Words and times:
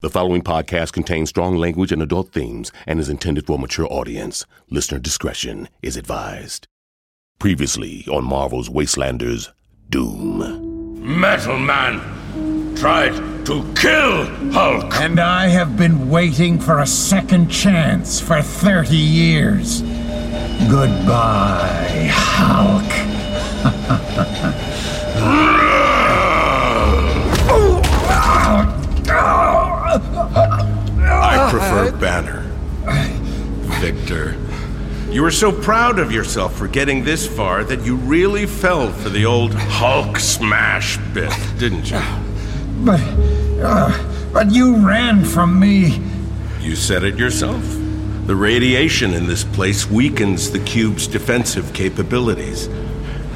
The 0.00 0.10
following 0.10 0.42
podcast 0.42 0.92
contains 0.92 1.30
strong 1.30 1.56
language 1.56 1.90
and 1.90 2.02
adult 2.02 2.30
themes 2.30 2.70
and 2.86 3.00
is 3.00 3.08
intended 3.08 3.46
for 3.46 3.56
a 3.56 3.58
mature 3.58 3.90
audience. 3.90 4.44
Listener 4.68 4.98
discretion 4.98 5.70
is 5.80 5.96
advised. 5.96 6.68
Previously 7.38 8.04
on 8.12 8.22
Marvel's 8.22 8.68
Wastelanders 8.68 9.52
Doom. 9.88 11.00
Metal 11.18 11.58
Man 11.58 12.74
tried 12.76 13.14
to 13.46 13.64
kill 13.74 14.26
Hulk. 14.52 14.94
And 15.00 15.18
I 15.18 15.46
have 15.46 15.78
been 15.78 16.10
waiting 16.10 16.58
for 16.58 16.80
a 16.80 16.86
second 16.86 17.48
chance 17.48 18.20
for 18.20 18.42
30 18.42 18.94
years. 18.94 19.80
Goodbye, 20.68 22.10
Hulk. 22.12 22.84
Banner. 32.00 32.42
Victor, 33.80 34.36
you 35.10 35.22
were 35.22 35.30
so 35.30 35.52
proud 35.52 35.98
of 35.98 36.12
yourself 36.12 36.56
for 36.56 36.68
getting 36.68 37.04
this 37.04 37.26
far 37.26 37.64
that 37.64 37.84
you 37.84 37.96
really 37.96 38.46
fell 38.46 38.92
for 38.92 39.08
the 39.08 39.24
old 39.24 39.54
Hulk 39.54 40.18
smash 40.18 40.98
bit, 41.14 41.32
didn't 41.58 41.90
you? 41.90 42.00
But, 42.84 43.00
uh, 43.62 44.30
but 44.32 44.50
you 44.52 44.76
ran 44.86 45.24
from 45.24 45.58
me. 45.58 46.00
You 46.60 46.76
said 46.76 47.04
it 47.04 47.16
yourself. 47.16 47.62
The 48.26 48.36
radiation 48.36 49.14
in 49.14 49.26
this 49.26 49.44
place 49.44 49.88
weakens 49.88 50.50
the 50.50 50.58
cube's 50.58 51.06
defensive 51.06 51.72
capabilities. 51.72 52.66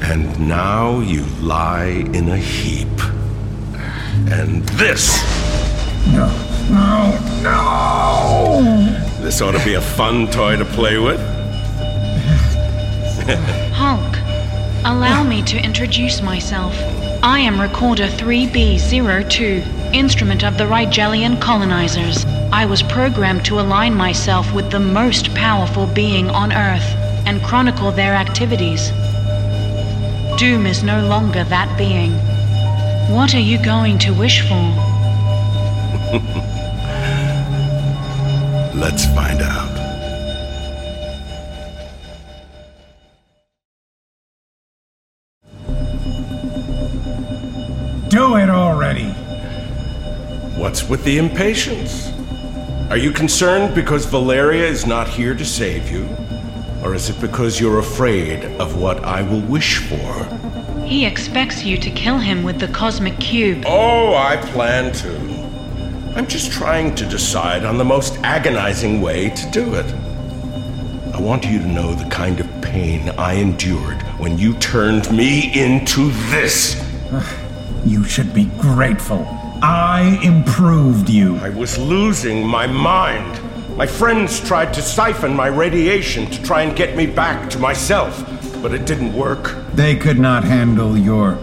And 0.02 0.48
now 0.48 1.00
you 1.00 1.24
lie 1.40 2.04
in 2.12 2.28
a 2.28 2.36
heap. 2.36 2.88
And 4.32 4.64
this, 4.70 5.22
No, 6.12 6.26
no, 6.70 7.18
no! 7.42 8.60
this 9.20 9.40
ought 9.40 9.52
to 9.52 9.64
be 9.64 9.74
a 9.74 9.80
fun 9.80 10.26
toy 10.28 10.56
to 10.56 10.64
play 10.64 10.98
with. 10.98 11.20
Hulk, 13.74 14.16
allow 14.84 15.22
me 15.22 15.42
to 15.42 15.62
introduce 15.62 16.20
myself. 16.22 16.74
I 17.22 17.38
am 17.38 17.60
Recorder 17.60 18.08
3B02, 18.08 19.94
instrument 19.94 20.42
of 20.42 20.58
the 20.58 20.64
Rigelian 20.64 21.40
colonizers. 21.40 22.24
I 22.52 22.66
was 22.66 22.82
programmed 22.82 23.44
to 23.44 23.60
align 23.60 23.94
myself 23.94 24.52
with 24.52 24.70
the 24.70 24.80
most 24.80 25.32
powerful 25.34 25.86
being 25.86 26.30
on 26.30 26.52
Earth 26.52 26.96
and 27.26 27.42
chronicle 27.42 27.92
their 27.92 28.14
activities. 28.14 28.90
Doom 30.38 30.66
is 30.66 30.82
no 30.82 31.06
longer 31.06 31.44
that 31.44 31.76
being. 31.76 32.12
What 33.14 33.34
are 33.34 33.38
you 33.38 33.62
going 33.62 33.98
to 33.98 34.12
wish 34.12 34.40
for? 34.48 34.74
Let's 38.74 39.04
find 39.06 39.42
out. 39.42 39.90
Do 48.08 48.36
it 48.36 48.48
already! 48.48 49.10
What's 50.56 50.88
with 50.88 51.04
the 51.04 51.18
impatience? 51.18 52.12
Are 52.90 52.96
you 52.96 53.10
concerned 53.10 53.74
because 53.74 54.04
Valeria 54.06 54.66
is 54.66 54.86
not 54.86 55.08
here 55.08 55.34
to 55.34 55.44
save 55.44 55.90
you? 55.90 56.08
Or 56.84 56.94
is 56.94 57.10
it 57.10 57.20
because 57.20 57.60
you're 57.60 57.80
afraid 57.80 58.44
of 58.60 58.80
what 58.80 59.04
I 59.04 59.22
will 59.22 59.42
wish 59.42 59.78
for? 59.78 60.24
He 60.84 61.06
expects 61.06 61.64
you 61.64 61.76
to 61.76 61.90
kill 61.90 62.18
him 62.18 62.42
with 62.42 62.58
the 62.58 62.68
cosmic 62.68 63.18
cube. 63.18 63.64
Oh, 63.66 64.14
I 64.14 64.36
plan 64.36 64.92
to. 64.94 65.19
I'm 66.16 66.26
just 66.26 66.50
trying 66.50 66.96
to 66.96 67.06
decide 67.06 67.64
on 67.64 67.78
the 67.78 67.84
most 67.84 68.18
agonizing 68.24 69.00
way 69.00 69.30
to 69.30 69.50
do 69.50 69.74
it. 69.74 69.86
I 71.14 71.20
want 71.20 71.44
you 71.44 71.58
to 71.60 71.66
know 71.66 71.94
the 71.94 72.08
kind 72.10 72.40
of 72.40 72.48
pain 72.62 73.10
I 73.10 73.34
endured 73.34 74.02
when 74.18 74.36
you 74.36 74.54
turned 74.54 75.10
me 75.16 75.52
into 75.54 76.10
this. 76.30 76.82
You 77.84 78.02
should 78.02 78.34
be 78.34 78.46
grateful. 78.58 79.24
I 79.62 80.18
improved 80.22 81.08
you. 81.08 81.36
I 81.36 81.50
was 81.50 81.78
losing 81.78 82.44
my 82.44 82.66
mind. 82.66 83.40
My 83.76 83.86
friends 83.86 84.40
tried 84.40 84.74
to 84.74 84.82
siphon 84.82 85.34
my 85.34 85.46
radiation 85.46 86.28
to 86.30 86.42
try 86.42 86.62
and 86.62 86.76
get 86.76 86.96
me 86.96 87.06
back 87.06 87.48
to 87.50 87.58
myself, 87.58 88.24
but 88.60 88.74
it 88.74 88.84
didn't 88.84 89.12
work. 89.12 89.56
They 89.74 89.94
could 89.94 90.18
not 90.18 90.42
handle 90.42 90.98
your 90.98 91.38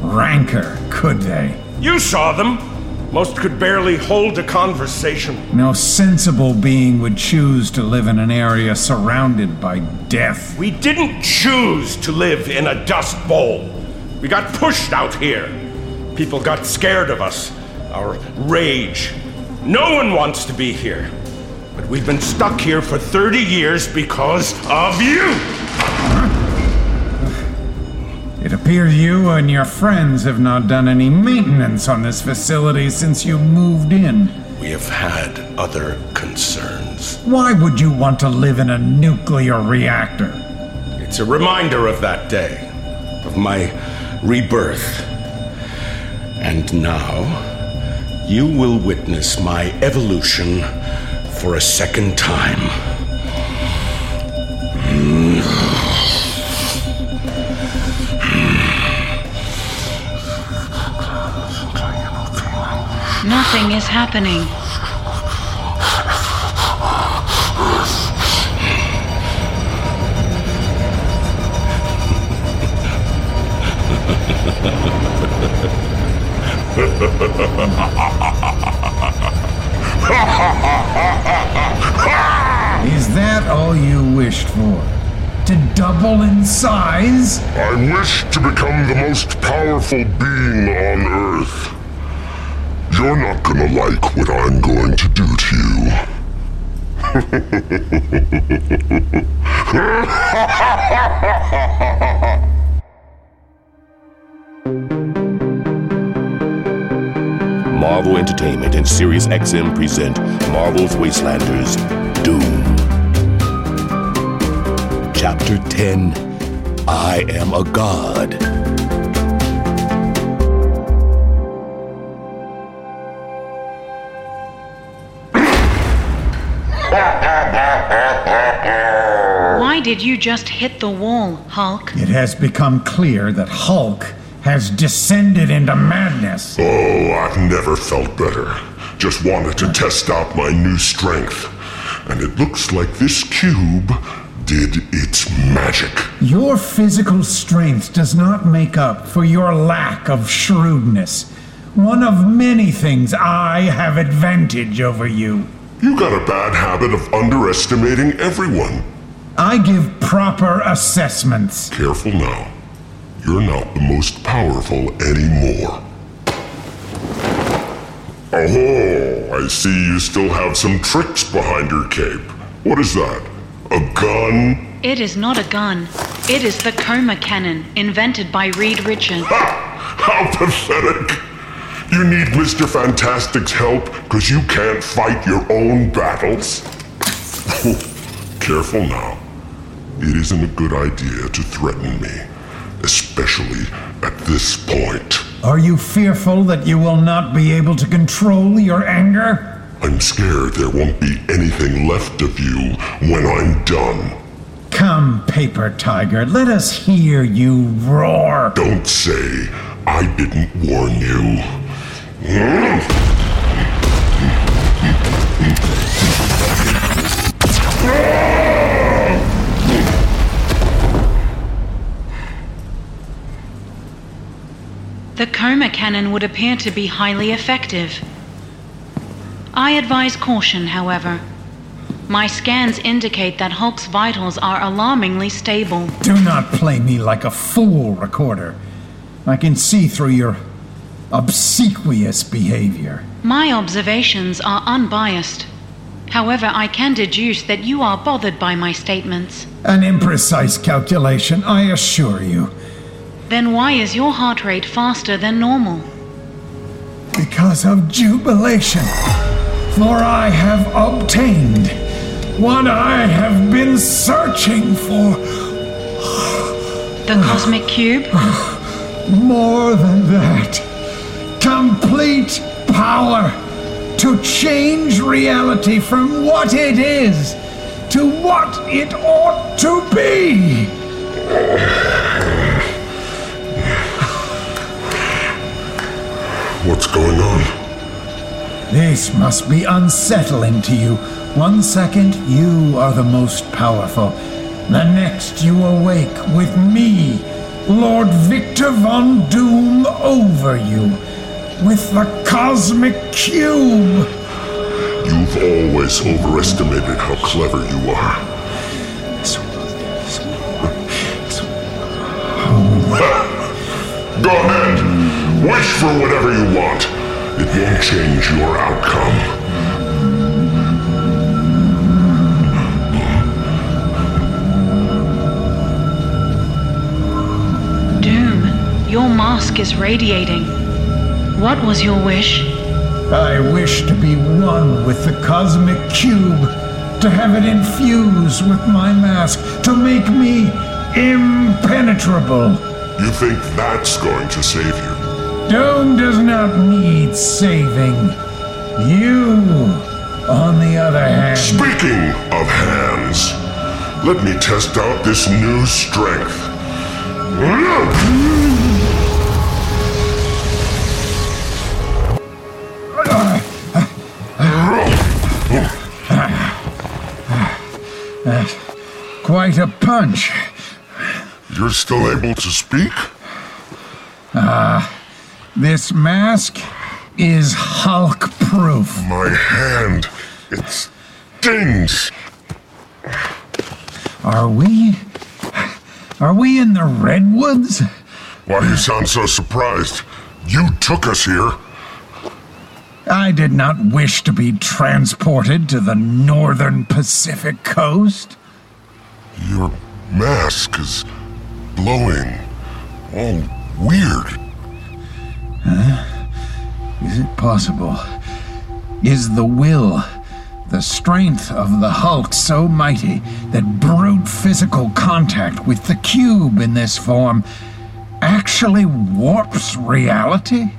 rancor, 0.00 0.78
could 0.90 1.20
they? 1.20 1.62
You 1.80 1.98
saw 1.98 2.32
them. 2.32 2.75
Most 3.12 3.36
could 3.36 3.58
barely 3.58 3.96
hold 3.96 4.38
a 4.38 4.42
conversation. 4.42 5.56
No 5.56 5.72
sensible 5.72 6.52
being 6.52 7.00
would 7.00 7.16
choose 7.16 7.70
to 7.72 7.82
live 7.82 8.08
in 8.08 8.18
an 8.18 8.30
area 8.30 8.74
surrounded 8.74 9.60
by 9.60 9.78
death. 9.78 10.58
We 10.58 10.72
didn't 10.72 11.22
choose 11.22 11.96
to 11.98 12.12
live 12.12 12.48
in 12.48 12.66
a 12.66 12.84
dust 12.84 13.16
bowl. 13.28 13.70
We 14.20 14.28
got 14.28 14.52
pushed 14.54 14.92
out 14.92 15.14
here. 15.14 15.48
People 16.16 16.40
got 16.40 16.66
scared 16.66 17.10
of 17.10 17.20
us, 17.20 17.52
our 17.92 18.18
rage. 18.36 19.12
No 19.62 19.94
one 19.94 20.12
wants 20.12 20.44
to 20.46 20.52
be 20.52 20.72
here. 20.72 21.10
But 21.76 21.86
we've 21.88 22.06
been 22.06 22.20
stuck 22.20 22.60
here 22.60 22.82
for 22.82 22.98
30 22.98 23.38
years 23.38 23.86
because 23.92 24.52
of 24.68 25.00
you! 25.00 26.15
It 28.46 28.52
appears 28.52 28.96
you 28.96 29.30
and 29.30 29.50
your 29.50 29.64
friends 29.64 30.22
have 30.22 30.38
not 30.38 30.68
done 30.68 30.86
any 30.86 31.10
maintenance 31.10 31.88
on 31.88 32.02
this 32.02 32.22
facility 32.22 32.90
since 32.90 33.24
you 33.24 33.40
moved 33.40 33.92
in. 33.92 34.30
We 34.60 34.70
have 34.70 34.88
had 34.88 35.40
other 35.58 36.00
concerns. 36.14 37.16
Why 37.24 37.52
would 37.52 37.80
you 37.80 37.90
want 37.92 38.20
to 38.20 38.28
live 38.28 38.60
in 38.60 38.70
a 38.70 38.78
nuclear 38.78 39.60
reactor? 39.60 40.30
It's 41.02 41.18
a 41.18 41.24
reminder 41.24 41.88
of 41.88 42.00
that 42.02 42.30
day, 42.30 42.70
of 43.24 43.36
my 43.36 43.72
rebirth. 44.22 45.00
And 46.38 46.72
now, 46.80 47.24
you 48.28 48.46
will 48.46 48.78
witness 48.78 49.40
my 49.40 49.72
evolution 49.82 50.60
for 51.40 51.56
a 51.56 51.60
second 51.60 52.16
time. 52.16 52.95
Nothing 63.26 63.72
is 63.72 63.84
happening. 63.88 64.42
Is 82.94 83.12
that 83.14 83.48
all 83.50 83.74
you 83.74 84.04
wished 84.14 84.46
for? 84.46 84.80
To 85.46 85.72
double 85.74 86.22
in 86.22 86.44
size? 86.44 87.40
I 87.40 87.74
wish 87.98 88.22
to 88.30 88.38
become 88.38 88.86
the 88.86 88.94
most 88.94 89.40
powerful 89.40 90.04
being 90.04 90.68
on 90.68 91.40
Earth. 91.40 91.75
You're 92.96 93.14
not 93.14 93.42
gonna 93.42 93.70
like 93.74 94.16
what 94.16 94.30
I'm 94.30 94.58
going 94.58 94.96
to 94.96 95.08
do 95.10 95.26
to 95.36 95.56
you. 95.56 95.90
Marvel 107.78 108.16
Entertainment 108.16 108.74
and 108.74 108.88
Sirius 108.88 109.26
XM 109.26 109.76
present 109.76 110.18
Marvel's 110.50 110.96
Wastelanders 110.96 111.76
Doom. 112.24 112.64
Chapter 115.12 115.58
10 115.68 116.14
I 116.88 117.26
Am 117.28 117.52
a 117.52 117.62
God. 117.62 118.55
Why 129.60 129.80
did 129.80 130.02
you 130.02 130.16
just 130.16 130.48
hit 130.48 130.80
the 130.80 130.90
wall, 130.90 131.36
Hulk? 131.48 131.92
It 131.96 132.08
has 132.08 132.34
become 132.34 132.82
clear 132.84 133.32
that 133.32 133.48
Hulk 133.48 134.04
has 134.42 134.70
descended 134.70 135.50
into 135.50 135.74
madness. 135.76 136.56
Oh, 136.58 137.12
I've 137.12 137.36
never 137.50 137.76
felt 137.76 138.16
better. 138.16 138.54
Just 138.98 139.24
wanted 139.24 139.58
to 139.58 139.72
test 139.72 140.08
out 140.08 140.36
my 140.36 140.50
new 140.50 140.78
strength. 140.78 141.48
And 142.08 142.20
it 142.22 142.36
looks 142.38 142.72
like 142.72 142.92
this 142.94 143.24
cube 143.24 143.90
did 144.44 144.76
its 144.92 145.28
magic. 145.52 145.90
Your 146.20 146.56
physical 146.56 147.24
strength 147.24 147.92
does 147.92 148.14
not 148.14 148.46
make 148.46 148.76
up 148.78 149.06
for 149.06 149.24
your 149.24 149.54
lack 149.54 150.08
of 150.08 150.30
shrewdness. 150.30 151.30
one 151.74 152.02
of 152.02 152.26
many 152.26 152.70
things 152.70 153.12
I 153.12 153.62
have 153.62 153.98
advantage 153.98 154.80
over 154.80 155.06
you. 155.06 155.46
You 155.82 155.98
got 155.98 156.12
a 156.12 156.24
bad 156.24 156.54
habit 156.54 156.94
of 156.94 157.12
underestimating 157.12 158.18
everyone. 158.18 158.82
I 159.36 159.58
give 159.58 160.00
proper 160.00 160.62
assessments. 160.64 161.68
Careful 161.68 162.12
now. 162.12 162.50
You're 163.26 163.42
not 163.42 163.74
the 163.74 163.80
most 163.80 164.24
powerful 164.24 164.90
anymore. 165.02 165.82
Oh, 168.32 169.30
I 169.32 169.48
see 169.48 169.86
you 169.86 169.98
still 170.00 170.30
have 170.30 170.56
some 170.56 170.80
tricks 170.80 171.24
behind 171.30 171.70
your 171.70 171.88
cape. 171.88 172.22
What 172.64 172.78
is 172.78 172.94
that? 172.94 173.22
A 173.70 173.80
gun? 173.92 174.78
It 174.82 174.98
is 174.98 175.16
not 175.16 175.36
a 175.36 175.48
gun. 175.50 175.88
It 176.28 176.42
is 176.42 176.58
the 176.62 176.72
coma 176.72 177.16
cannon, 177.16 177.66
invented 177.76 178.32
by 178.32 178.46
Reed 178.48 178.84
Richards. 178.84 179.26
Ha! 179.26 179.96
How 179.98 180.30
pathetic! 180.38 181.35
You 181.92 182.04
need 182.04 182.28
Mr. 182.28 182.68
Fantastic's 182.68 183.52
help 183.52 183.84
because 184.04 184.28
you 184.28 184.42
can't 184.42 184.82
fight 184.82 185.24
your 185.26 185.40
own 185.52 185.90
battles? 185.90 186.62
Careful 188.40 188.86
now. 188.86 189.18
It 190.00 190.16
isn't 190.16 190.42
a 190.42 190.48
good 190.48 190.72
idea 190.72 191.28
to 191.28 191.42
threaten 191.42 192.00
me, 192.02 192.22
especially 192.82 193.66
at 194.02 194.16
this 194.18 194.56
point. 194.66 195.24
Are 195.44 195.58
you 195.58 195.76
fearful 195.76 196.42
that 196.44 196.66
you 196.66 196.78
will 196.78 197.00
not 197.00 197.34
be 197.34 197.52
able 197.52 197.76
to 197.76 197.86
control 197.86 198.58
your 198.58 198.84
anger? 198.86 199.62
I'm 199.80 200.00
scared 200.00 200.54
there 200.54 200.70
won't 200.70 201.00
be 201.00 201.20
anything 201.28 201.86
left 201.86 202.20
of 202.20 202.38
you 202.40 202.74
when 203.00 203.24
I'm 203.26 203.64
done. 203.64 204.20
Come, 204.70 205.24
Paper 205.26 205.74
Tiger, 205.78 206.26
let 206.26 206.48
us 206.48 206.84
hear 206.84 207.22
you 207.22 207.68
roar. 207.78 208.52
Don't 208.56 208.86
say 208.86 209.48
I 209.86 210.12
didn't 210.16 210.50
warn 210.68 210.96
you. 211.00 211.65
The 212.26 212.32
coma 225.32 225.70
cannon 225.70 226.10
would 226.10 226.24
appear 226.24 226.56
to 226.56 226.72
be 226.72 226.88
highly 226.88 227.30
effective. 227.30 228.02
I 229.54 229.70
advise 229.72 230.16
caution, 230.16 230.66
however. 230.66 231.20
My 232.08 232.26
scans 232.26 232.80
indicate 232.80 233.38
that 233.38 233.52
Hulk's 233.52 233.86
vitals 233.86 234.36
are 234.38 234.60
alarmingly 234.60 235.28
stable. 235.28 235.86
Do 236.02 236.20
not 236.20 236.52
play 236.52 236.80
me 236.80 236.98
like 236.98 237.22
a 237.22 237.30
fool, 237.30 237.94
Recorder. 237.94 238.56
I 239.26 239.36
can 239.36 239.54
see 239.54 239.86
through 239.86 240.08
your 240.08 240.36
obsequious 241.12 242.22
behavior. 242.22 243.04
My 243.22 243.52
observations 243.52 244.40
are 244.40 244.62
unbiased. 244.66 245.46
However, 246.10 246.50
I 246.52 246.68
can 246.68 246.94
deduce 246.94 247.42
that 247.44 247.64
you 247.64 247.82
are 247.82 247.96
bothered 247.96 248.38
by 248.38 248.54
my 248.54 248.72
statements. 248.72 249.46
An 249.64 249.80
imprecise 249.80 250.62
calculation, 250.62 251.42
I 251.44 251.62
assure 251.72 252.22
you. 252.22 252.50
Then 253.28 253.52
why 253.52 253.72
is 253.72 253.96
your 253.96 254.12
heart 254.12 254.44
rate 254.44 254.64
faster 254.64 255.16
than 255.16 255.40
normal? 255.40 255.80
Because 257.16 257.64
of 257.64 257.88
jubilation. 257.88 258.84
For 259.74 259.96
I 259.96 260.28
have 260.30 260.66
obtained 260.74 261.68
what 262.40 262.66
I 262.66 263.06
have 263.06 263.50
been 263.50 263.76
searching 263.78 264.74
for. 264.74 265.16
The 267.06 267.20
cosmic 267.24 267.66
cube? 267.66 268.04
More 269.10 269.74
than 269.74 270.10
that. 270.10 270.75
Complete 271.66 272.40
power 272.68 273.28
to 273.98 274.22
change 274.22 275.00
reality 275.00 275.80
from 275.80 276.24
what 276.24 276.54
it 276.54 276.78
is 276.78 277.34
to 277.90 278.08
what 278.22 278.56
it 278.68 278.94
ought 278.94 279.58
to 279.58 279.80
be. 279.92 280.66
What's 286.68 286.86
going 286.86 287.18
on? 287.18 287.40
This 288.72 289.12
must 289.14 289.50
be 289.50 289.64
unsettling 289.64 290.62
to 290.62 290.76
you. 290.76 290.94
One 291.34 291.64
second, 291.64 292.14
you 292.28 292.78
are 292.78 292.92
the 292.92 293.02
most 293.02 293.50
powerful. 293.50 294.10
The 294.70 294.84
next, 294.84 295.42
you 295.42 295.64
awake 295.64 296.16
with 296.28 296.56
me, 296.56 297.18
Lord 297.68 298.08
Victor 298.08 298.70
Von 298.70 299.28
Doom, 299.28 299.86
over 299.86 300.56
you, 300.56 300.96
with 301.64 301.90
the 301.92 302.04
Cosmic 302.26 303.12
Cube. 303.12 304.06
You've 305.06 305.36
always 305.36 306.04
overestimated 306.04 306.98
how 306.98 307.14
clever 307.16 307.58
you 307.58 307.90
are. 307.92 308.36
Go 314.22 314.30
ahead. 314.32 315.44
Wish 315.44 315.72
for 315.74 315.92
whatever 316.00 316.32
you 316.32 316.56
want. 316.56 316.84
It 317.38 317.46
won't 317.54 317.82
change 317.82 318.30
your 318.32 318.58
outcome. 318.58 319.16
Doom, 328.00 328.88
your 328.88 329.08
mask 329.08 329.60
is 329.60 329.76
radiating. 329.76 330.65
What 331.38 331.62
was 331.66 331.82
your 331.84 332.02
wish? 332.02 332.40
I 333.12 333.38
wish 333.52 333.82
to 333.82 333.94
be 333.94 334.16
one 334.16 334.86
with 334.86 335.04
the 335.04 335.12
Cosmic 335.22 335.78
Cube, 335.90 336.40
to 337.02 337.10
have 337.10 337.34
it 337.34 337.46
infuse 337.46 338.42
with 338.42 338.66
my 338.66 338.90
mask, 338.90 339.38
to 339.64 339.76
make 339.76 340.08
me 340.08 340.46
impenetrable. 340.96 342.52
You 342.98 343.10
think 343.12 343.38
that's 343.54 343.98
going 343.98 344.28
to 344.30 344.42
save 344.42 344.64
you? 344.64 345.50
Doom 345.50 345.98
does 345.98 346.18
not 346.18 346.58
need 346.58 347.14
saving. 347.14 347.96
You, 348.88 349.42
on 350.26 350.58
the 350.58 350.78
other 350.78 351.00
hand. 351.00 351.38
Speaking 351.38 352.12
of 352.32 352.46
hands, 352.46 353.34
let 354.06 354.24
me 354.24 354.32
test 354.40 354.78
out 354.78 355.04
this 355.04 355.28
new 355.28 355.66
strength. 355.66 356.46
Quite 369.26 369.58
a 369.58 369.66
punch. 369.66 370.30
You're 371.58 371.70
still 371.70 372.16
able 372.16 372.36
to 372.36 372.48
speak? 372.48 372.92
Uh 374.32 374.88
this 375.56 375.92
mask 375.92 376.60
is 377.18 377.54
Hulk 377.56 378.20
proof. 378.38 378.96
My 379.08 379.28
hand, 379.28 380.08
it 380.52 380.64
stings. 380.68 382.12
Are 384.22 384.48
we. 384.48 384.94
Are 386.20 386.32
we 386.32 386.60
in 386.60 386.74
the 386.74 386.84
Redwoods? 386.84 387.80
Why 388.44 388.60
do 388.60 388.68
you 388.68 388.76
sound 388.76 389.08
so 389.08 389.26
surprised? 389.26 390.02
You 390.46 390.68
took 390.78 391.08
us 391.08 391.24
here. 391.24 391.50
I 393.10 393.32
did 393.32 393.50
not 393.50 393.86
wish 393.86 394.22
to 394.22 394.32
be 394.32 394.52
transported 394.52 395.68
to 395.70 395.80
the 395.80 395.96
northern 395.96 396.84
Pacific 396.84 397.64
coast. 397.64 398.36
Your 399.44 399.70
mask 400.10 400.78
is 400.78 401.04
glowing. 401.76 402.38
All 403.14 403.42
weird. 403.78 404.26
Is 407.02 407.18
it 407.18 407.36
possible? 407.36 407.96
Is 409.02 409.34
the 409.34 409.44
will, 409.44 410.02
the 410.70 410.80
strength 410.80 411.52
of 411.52 411.80
the 411.80 411.90
Hulk 411.90 412.32
so 412.32 412.66
mighty 412.66 413.20
that 413.50 413.78
brute 413.78 414.26
physical 414.26 414.90
contact 414.90 415.66
with 415.66 415.86
the 415.86 415.96
cube 415.96 416.58
in 416.60 416.74
this 416.74 416.96
form 416.96 417.44
actually 418.22 418.86
warps 418.86 419.76
reality? 419.76 420.72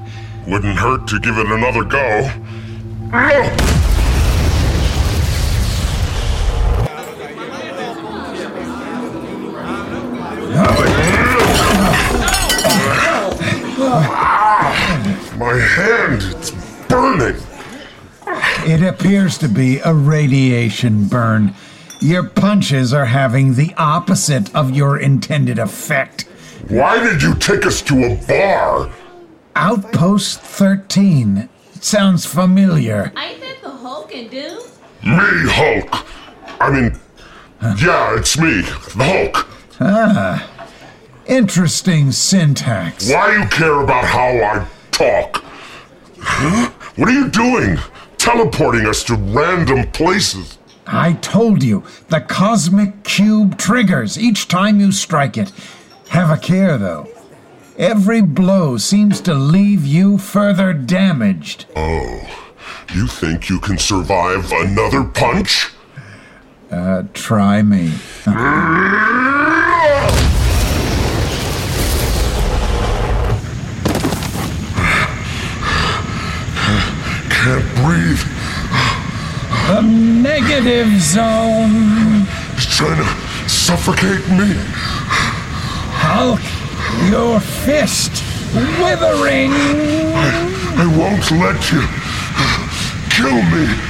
Wouldn't 0.48 0.78
hurt 0.78 1.08
to 1.08 1.20
give 1.20 1.38
it 1.38 1.48
another 1.48 1.84
go. 1.84 2.32
My 15.38 15.56
hand, 15.56 16.24
it's 16.36 16.50
burning. 16.88 17.40
It 18.66 18.82
appears 18.82 19.38
to 19.38 19.48
be 19.48 19.78
a 19.80 19.94
radiation 19.94 21.08
burn. 21.08 21.54
Your 22.02 22.24
punches 22.28 22.92
are 22.92 23.06
having 23.06 23.54
the 23.54 23.74
opposite 23.78 24.54
of 24.56 24.76
your 24.76 24.98
intended 25.00 25.60
effect. 25.60 26.24
Why 26.70 27.00
did 27.04 27.22
you 27.22 27.36
take 27.36 27.66
us 27.68 27.82
to 27.84 28.04
a 28.04 28.16
bar? 28.28 28.92
Outpost 29.56 30.40
13. 30.42 31.48
Sounds 31.82 32.26
familiar. 32.26 33.14
Ain't 33.18 33.40
that 33.42 33.58
the 33.62 33.70
Hulk 33.70 34.14
and 34.16 34.30
Doom? 34.32 34.58
Me, 35.04 35.52
Hulk. 35.52 36.06
I 36.60 36.72
mean, 36.72 37.00
yeah, 37.80 38.18
it's 38.18 38.38
me, 38.40 38.62
the 38.62 39.04
Hulk. 39.04 39.48
Ah, 39.80 40.50
Interesting 41.28 42.12
syntax. 42.12 43.12
Why 43.12 43.34
do 43.34 43.40
you 43.42 43.48
care 43.50 43.82
about 43.82 44.06
how 44.06 44.28
I 44.30 44.68
talk? 44.98 45.44
Huh? 46.20 46.72
What 46.96 47.10
are 47.10 47.14
you 47.14 47.30
doing? 47.30 47.78
Teleporting 48.18 48.88
us 48.88 49.04
to 49.06 49.16
random 49.16 49.90
places. 49.92 50.58
I 50.88 51.14
told 51.14 51.64
you, 51.64 51.84
the 52.10 52.22
cosmic 52.22 53.04
cube 53.04 53.58
triggers 53.58 54.18
each 54.18 54.48
time 54.48 54.80
you 54.80 54.92
strike 54.92 55.38
it. 55.38 55.52
Have 56.10 56.32
a 56.32 56.38
care, 56.38 56.78
though. 56.78 57.08
Every 57.78 58.22
blow 58.22 58.78
seems 58.78 59.22
to 59.22 59.36
leave 59.36 59.86
you 59.86 60.18
further 60.18 60.74
damaged. 60.74 61.66
Oh, 61.76 62.22
you 62.96 63.06
think 63.06 63.50
you 63.50 63.60
can 63.60 63.78
survive 63.78 64.52
another 64.52 65.04
punch? 65.04 65.70
Uh, 66.72 67.04
try 67.14 67.62
me. 67.62 67.94
Can't 77.48 77.76
breathe. 77.76 78.24
The 79.70 79.82
negative 79.82 81.00
zone. 81.00 82.28
He's 82.56 82.68
trying 82.76 82.98
to 82.98 83.08
suffocate 83.48 84.28
me. 84.36 84.52
Hulk, 86.04 86.42
your 87.10 87.40
fist 87.40 88.12
withering. 88.84 89.54
I 90.76 90.88
won't 91.00 91.32
let 91.40 91.72
you 91.72 91.88
kill 93.16 93.40
me. 93.56 93.88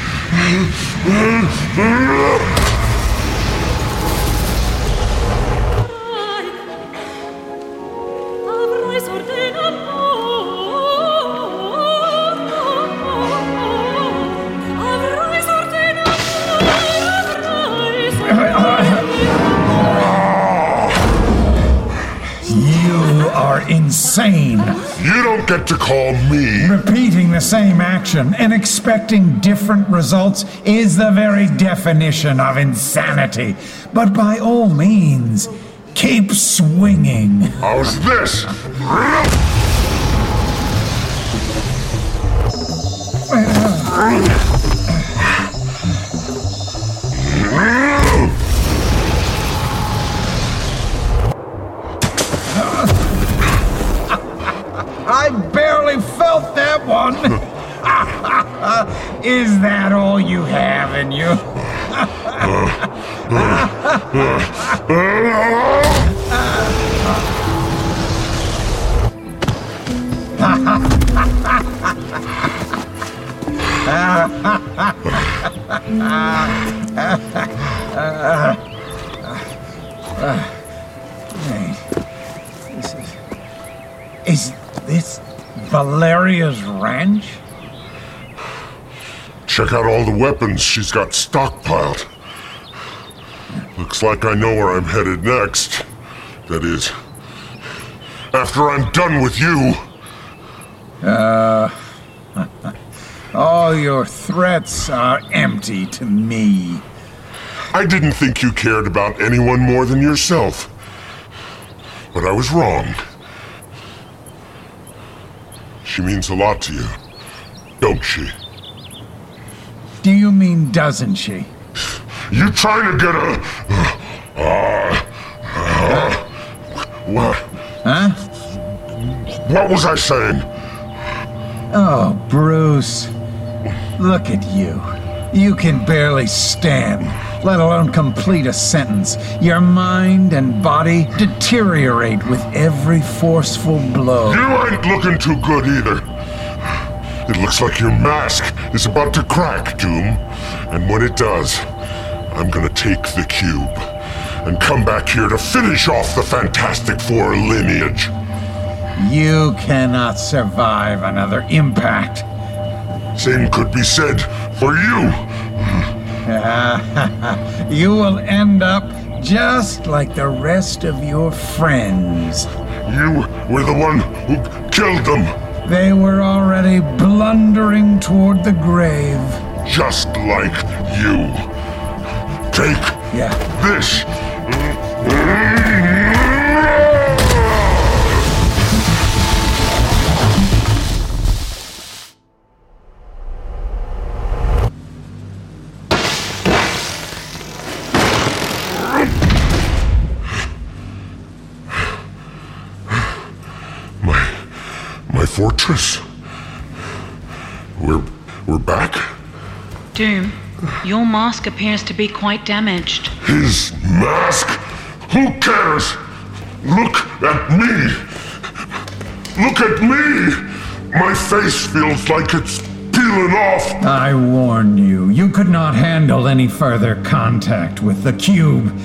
Get 25.48 25.66
to 25.66 25.78
call 25.78 26.12
me. 26.30 26.68
Repeating 26.68 27.32
the 27.32 27.40
same 27.40 27.80
action 27.80 28.36
and 28.36 28.52
expecting 28.52 29.40
different 29.40 29.88
results 29.88 30.46
is 30.66 30.98
the 30.98 31.10
very 31.12 31.48
definition 31.48 32.40
of 32.40 32.58
insanity. 32.58 33.56
But 33.94 34.14
by 34.14 34.40
all 34.40 34.70
means, 34.70 35.48
keep 35.96 36.32
swinging. 36.32 37.42
How's 37.42 37.98
this? 38.02 38.46
Uh, 43.30 44.47
one. 56.98 57.16
is 59.24 59.60
that 59.62 59.92
all 59.92 60.20
you 60.20 60.42
have 60.44 60.96
in 60.96 61.12
you? 61.12 61.28
Wait. 81.48 81.78
This 82.76 82.94
is. 82.94 83.16
Is 84.26 84.54
this 84.86 85.20
Valeria's 85.70 86.62
ranch? 86.64 87.26
Check 89.46 89.74
out 89.74 89.86
all 89.86 90.06
the 90.06 90.18
weapons 90.18 90.62
she's 90.62 90.92
got 90.92 91.10
stockpiled. 91.10 92.06
Looks 93.78 94.02
like 94.02 94.26
I 94.26 94.34
know 94.34 94.56
where 94.56 94.78
I'm 94.78 94.84
headed 94.84 95.24
next. 95.24 95.84
That 96.48 96.64
is, 96.64 96.92
after 98.34 98.70
I'm 98.70 98.92
done 98.92 99.22
with 99.22 99.40
you. 99.40 99.74
Uh. 101.08 101.70
all 103.34 103.76
your 103.76 104.06
threats 104.06 104.90
are 104.90 105.22
empty 105.32 105.86
to 105.86 106.06
me. 106.06 106.82
I 107.74 107.86
didn't 107.86 108.14
think 108.14 108.42
you 108.42 108.52
cared 108.52 108.88
about 108.88 109.22
anyone 109.22 109.60
more 109.60 109.86
than 109.86 110.02
yourself. 110.02 110.70
But 112.14 112.26
I 112.26 112.32
was 112.32 112.52
wrong. 112.52 112.96
She 115.98 116.04
means 116.04 116.30
a 116.30 116.36
lot 116.36 116.62
to 116.62 116.74
you, 116.74 116.88
don't 117.80 118.04
she? 118.04 118.30
Do 120.04 120.12
you 120.12 120.32
mean 120.32 120.72
doesn't 120.72 121.16
she? 121.16 121.44
You 122.32 122.52
trying 122.52 122.92
to 122.92 123.04
get 123.04 123.16
a. 123.16 123.42
Uh, 124.38 125.02
uh, 125.56 126.26
what? 127.08 127.36
Huh? 127.84 128.10
What 129.48 129.72
was 129.72 129.86
I 129.86 129.96
saying? 129.96 130.40
Oh, 131.74 132.14
Bruce. 132.30 133.08
Look 134.00 134.30
at 134.30 134.46
you. 134.56 134.80
You 135.34 135.56
can 135.56 135.84
barely 135.84 136.28
stand, 136.28 137.08
let 137.44 137.60
alone 137.60 137.92
complete 137.92 138.48
a 138.48 138.54
sentence. 138.54 139.18
Your 139.42 139.62
mind 139.62 140.34
and 140.34 140.62
body 140.64 141.06
deteriorate 141.18 142.26
with 142.28 142.42
every 142.54 143.02
forceful 143.02 143.80
blow. 143.94 144.34
You 144.34 144.74
ain't 144.74 144.86
looking 144.86 145.18
too 145.18 145.40
good 145.42 145.66
either. 145.68 146.02
It 147.30 147.38
looks 147.42 147.62
like 147.62 147.80
your 147.80 147.92
mask 147.92 148.54
is 148.74 148.86
about 148.86 149.14
to 149.16 149.24
crack, 149.24 149.78
Doom. 149.78 150.18
And 150.72 150.90
when 150.90 151.02
it 151.02 151.16
does, 151.18 151.60
I'm 152.34 152.50
gonna 152.50 152.70
take 152.70 153.02
the 153.02 153.26
cube 153.28 153.78
and 154.48 154.60
come 154.62 154.86
back 154.86 155.10
here 155.10 155.28
to 155.28 155.38
finish 155.38 155.88
off 155.88 156.16
the 156.16 156.24
Fantastic 156.24 157.02
Four 157.02 157.36
lineage. 157.36 158.08
You 159.12 159.54
cannot 159.60 160.18
survive 160.18 161.04
another 161.04 161.46
impact. 161.50 162.24
Same 163.20 163.50
could 163.52 163.72
be 163.72 163.84
said 163.84 164.22
for 164.60 164.76
you. 164.76 165.27
You 167.70 167.92
will 167.92 168.20
end 168.20 168.62
up 168.64 168.84
just 169.22 169.88
like 169.88 170.14
the 170.14 170.28
rest 170.28 170.84
of 170.84 171.04
your 171.04 171.32
friends. 171.32 172.46
You 172.98 173.26
were 173.50 173.64
the 173.64 173.74
one 173.74 174.00
who 174.28 174.36
killed 174.70 175.06
them, 175.06 175.24
They 175.70 175.94
were 175.94 176.22
already 176.22 176.80
blundering 176.98 178.00
toward 178.00 178.44
the 178.44 178.54
grave. 178.54 179.20
just 179.68 180.08
like 180.34 180.56
you. 181.02 181.18
Take 182.52 182.84
Yeah. 183.14 183.34
this. 183.64 184.04
Fortress. 205.38 206.00
We're 207.80 208.04
we're 208.48 208.58
back. 208.58 208.96
Doom, 209.94 210.32
your 210.84 211.06
mask 211.06 211.46
appears 211.46 211.84
to 211.84 211.94
be 211.94 212.08
quite 212.08 212.44
damaged. 212.44 213.10
His 213.28 213.72
mask? 213.84 214.48
Who 215.14 215.30
cares? 215.40 215.94
Look 216.66 216.96
at 217.22 217.52
me! 217.52 217.74
Look 219.44 219.60
at 219.62 219.80
me! 219.80 220.34
My 221.00 221.14
face 221.14 221.68
feels 221.68 222.10
like 222.10 222.34
it's 222.34 222.58
peeling 222.92 223.34
off. 223.34 223.72
I 223.86 224.16
warned 224.16 224.80
you. 224.80 225.10
You 225.10 225.30
could 225.30 225.50
not 225.50 225.76
handle 225.76 226.28
any 226.28 226.48
further 226.48 226.96
contact 227.04 227.84
with 227.84 228.02
the 228.02 228.14
cube. 228.14 228.76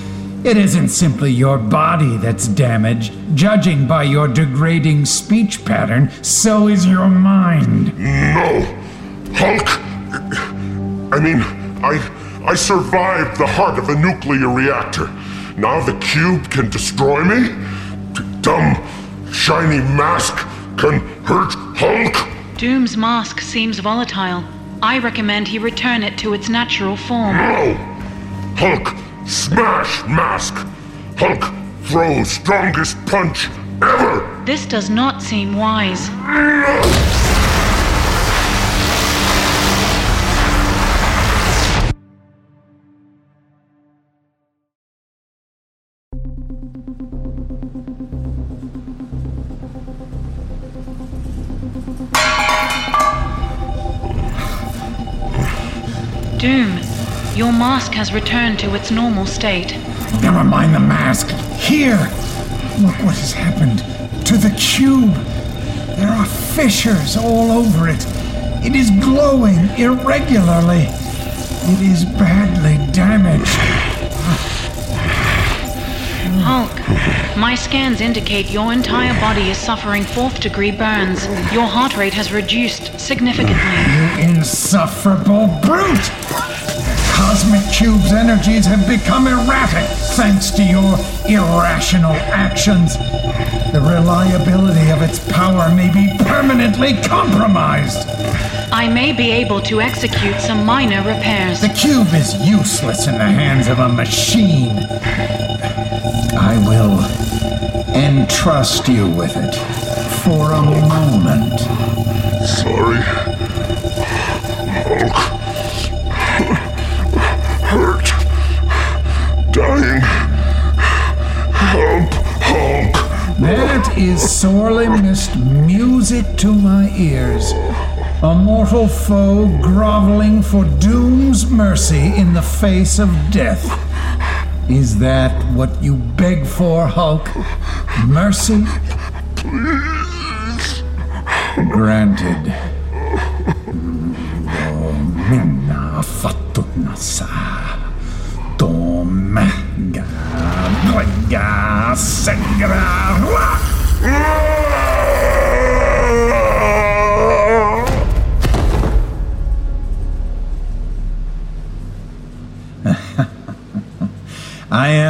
It 0.43 0.57
isn't 0.57 0.89
simply 0.89 1.31
your 1.31 1.57
body 1.57 2.17
that's 2.17 2.47
damaged. 2.47 3.13
Judging 3.33 3.87
by 3.87 4.03
your 4.03 4.27
degrading 4.27 5.05
speech 5.05 5.63
pattern, 5.63 6.11
so 6.21 6.67
is 6.67 6.85
your 6.85 7.07
mind. 7.07 7.97
No! 7.97 8.61
Hulk! 9.33 9.79
I 11.13 11.19
mean, 11.19 11.41
I. 11.83 12.19
I 12.45 12.55
survived 12.55 13.37
the 13.37 13.47
heart 13.47 13.79
of 13.79 13.87
a 13.87 13.95
nuclear 13.95 14.49
reactor. 14.49 15.07
Now 15.55 15.79
the 15.79 15.97
cube 15.99 16.49
can 16.51 16.69
destroy 16.69 17.23
me? 17.23 17.47
The 18.13 18.23
dumb, 18.41 18.75
shiny 19.31 19.77
mask 19.77 20.35
can 20.77 20.99
hurt 21.23 21.53
Hulk? 21.77 22.57
Doom's 22.57 22.97
mask 22.97 23.39
seems 23.39 23.79
volatile. 23.79 24.43
I 24.81 24.99
recommend 24.99 25.47
he 25.47 25.57
return 25.57 26.03
it 26.03 26.17
to 26.17 26.33
its 26.33 26.49
natural 26.49 26.97
form. 26.97 27.37
No! 27.37 27.75
Hulk, 28.57 28.93
smash 29.25 30.03
mask! 30.07 30.53
Hulk, 31.17 31.53
throw 31.83 32.23
strongest 32.23 32.97
punch 33.05 33.49
ever! 33.81 34.43
This 34.45 34.65
does 34.65 34.89
not 34.89 35.21
seem 35.21 35.55
wise. 35.55 36.09
Has 58.03 58.13
returned 58.13 58.59
to 58.59 58.75
its 58.75 58.91
normal 58.91 59.25
state. 59.25 59.77
Never 60.21 60.43
mind 60.43 60.75
the 60.75 60.79
mask. 60.81 61.29
Here! 61.55 61.95
Look 62.85 62.97
what 63.05 63.15
has 63.15 63.31
happened 63.31 63.79
to 64.25 64.35
the 64.35 64.53
cube. 64.57 65.13
There 65.95 66.09
are 66.09 66.25
fissures 66.25 67.15
all 67.15 67.49
over 67.49 67.87
it. 67.87 68.05
It 68.65 68.75
is 68.75 68.89
glowing 69.01 69.69
irregularly. 69.79 70.87
It 71.71 71.81
is 71.81 72.03
badly 72.03 72.75
damaged. 72.91 73.47
Hulk, 76.43 77.37
my 77.37 77.55
scans 77.55 78.01
indicate 78.01 78.51
your 78.51 78.73
entire 78.73 79.17
body 79.21 79.49
is 79.49 79.57
suffering 79.57 80.03
fourth 80.03 80.41
degree 80.41 80.71
burns. 80.71 81.25
Your 81.53 81.67
heart 81.67 81.95
rate 81.95 82.13
has 82.15 82.33
reduced 82.33 82.99
significantly. 82.99 83.55
You 83.95 84.29
insufferable 84.29 85.47
brute! 85.61 86.62
Cosmic 87.15 87.63
Cube's 87.71 88.11
energies 88.11 88.65
have 88.65 88.87
become 88.87 89.27
erratic 89.27 89.87
thanks 90.15 90.51
to 90.51 90.63
your 90.63 90.97
irrational 91.27 92.13
actions. 92.13 92.97
The 93.71 93.81
reliability 93.81 94.89
of 94.91 95.01
its 95.01 95.19
power 95.31 95.73
may 95.73 95.91
be 95.93 96.11
permanently 96.25 96.93
compromised. 97.01 98.07
I 98.71 98.87
may 98.87 99.13
be 99.13 99.31
able 99.31 99.61
to 99.61 99.81
execute 99.81 100.39
some 100.41 100.65
minor 100.65 100.99
repairs. 100.99 101.61
The 101.61 101.69
cube 101.69 102.13
is 102.13 102.35
useless 102.47 103.07
in 103.07 103.13
the 103.13 103.25
hands 103.25 103.67
of 103.67 103.79
a 103.79 103.89
machine. 103.89 104.77
I 106.35 106.57
will 106.67 106.99
entrust 107.95 108.87
you 108.87 109.07
with 109.09 109.35
it 109.35 109.55
for 110.23 110.51
a 110.51 110.61
moment. 110.61 111.59
Sorry. 112.47 113.01
Hulk. 114.85 115.42
Dying. 119.63 120.01
Help, 121.63 122.13
Hulk. 122.43 123.37
That 123.39 123.97
is 123.97 124.19
sorely 124.29 124.89
missed 124.89 125.37
music 125.37 126.25
to 126.39 126.51
my 126.51 126.89
ears. 126.97 127.53
A 128.23 128.35
mortal 128.35 128.89
foe 128.89 129.47
groveling 129.61 130.41
for 130.41 130.65
doom's 130.65 131.49
mercy 131.49 132.13
in 132.13 132.33
the 132.33 132.41
face 132.41 132.99
of 132.99 133.09
death. 133.31 133.63
Is 134.69 134.99
that 134.99 135.31
what 135.53 135.81
you 135.81 135.95
beg 135.95 136.45
for, 136.45 136.85
Hulk? 136.85 137.29
Mercy? 138.05 138.65
Please. 139.37 140.83
Granted. 141.71 142.53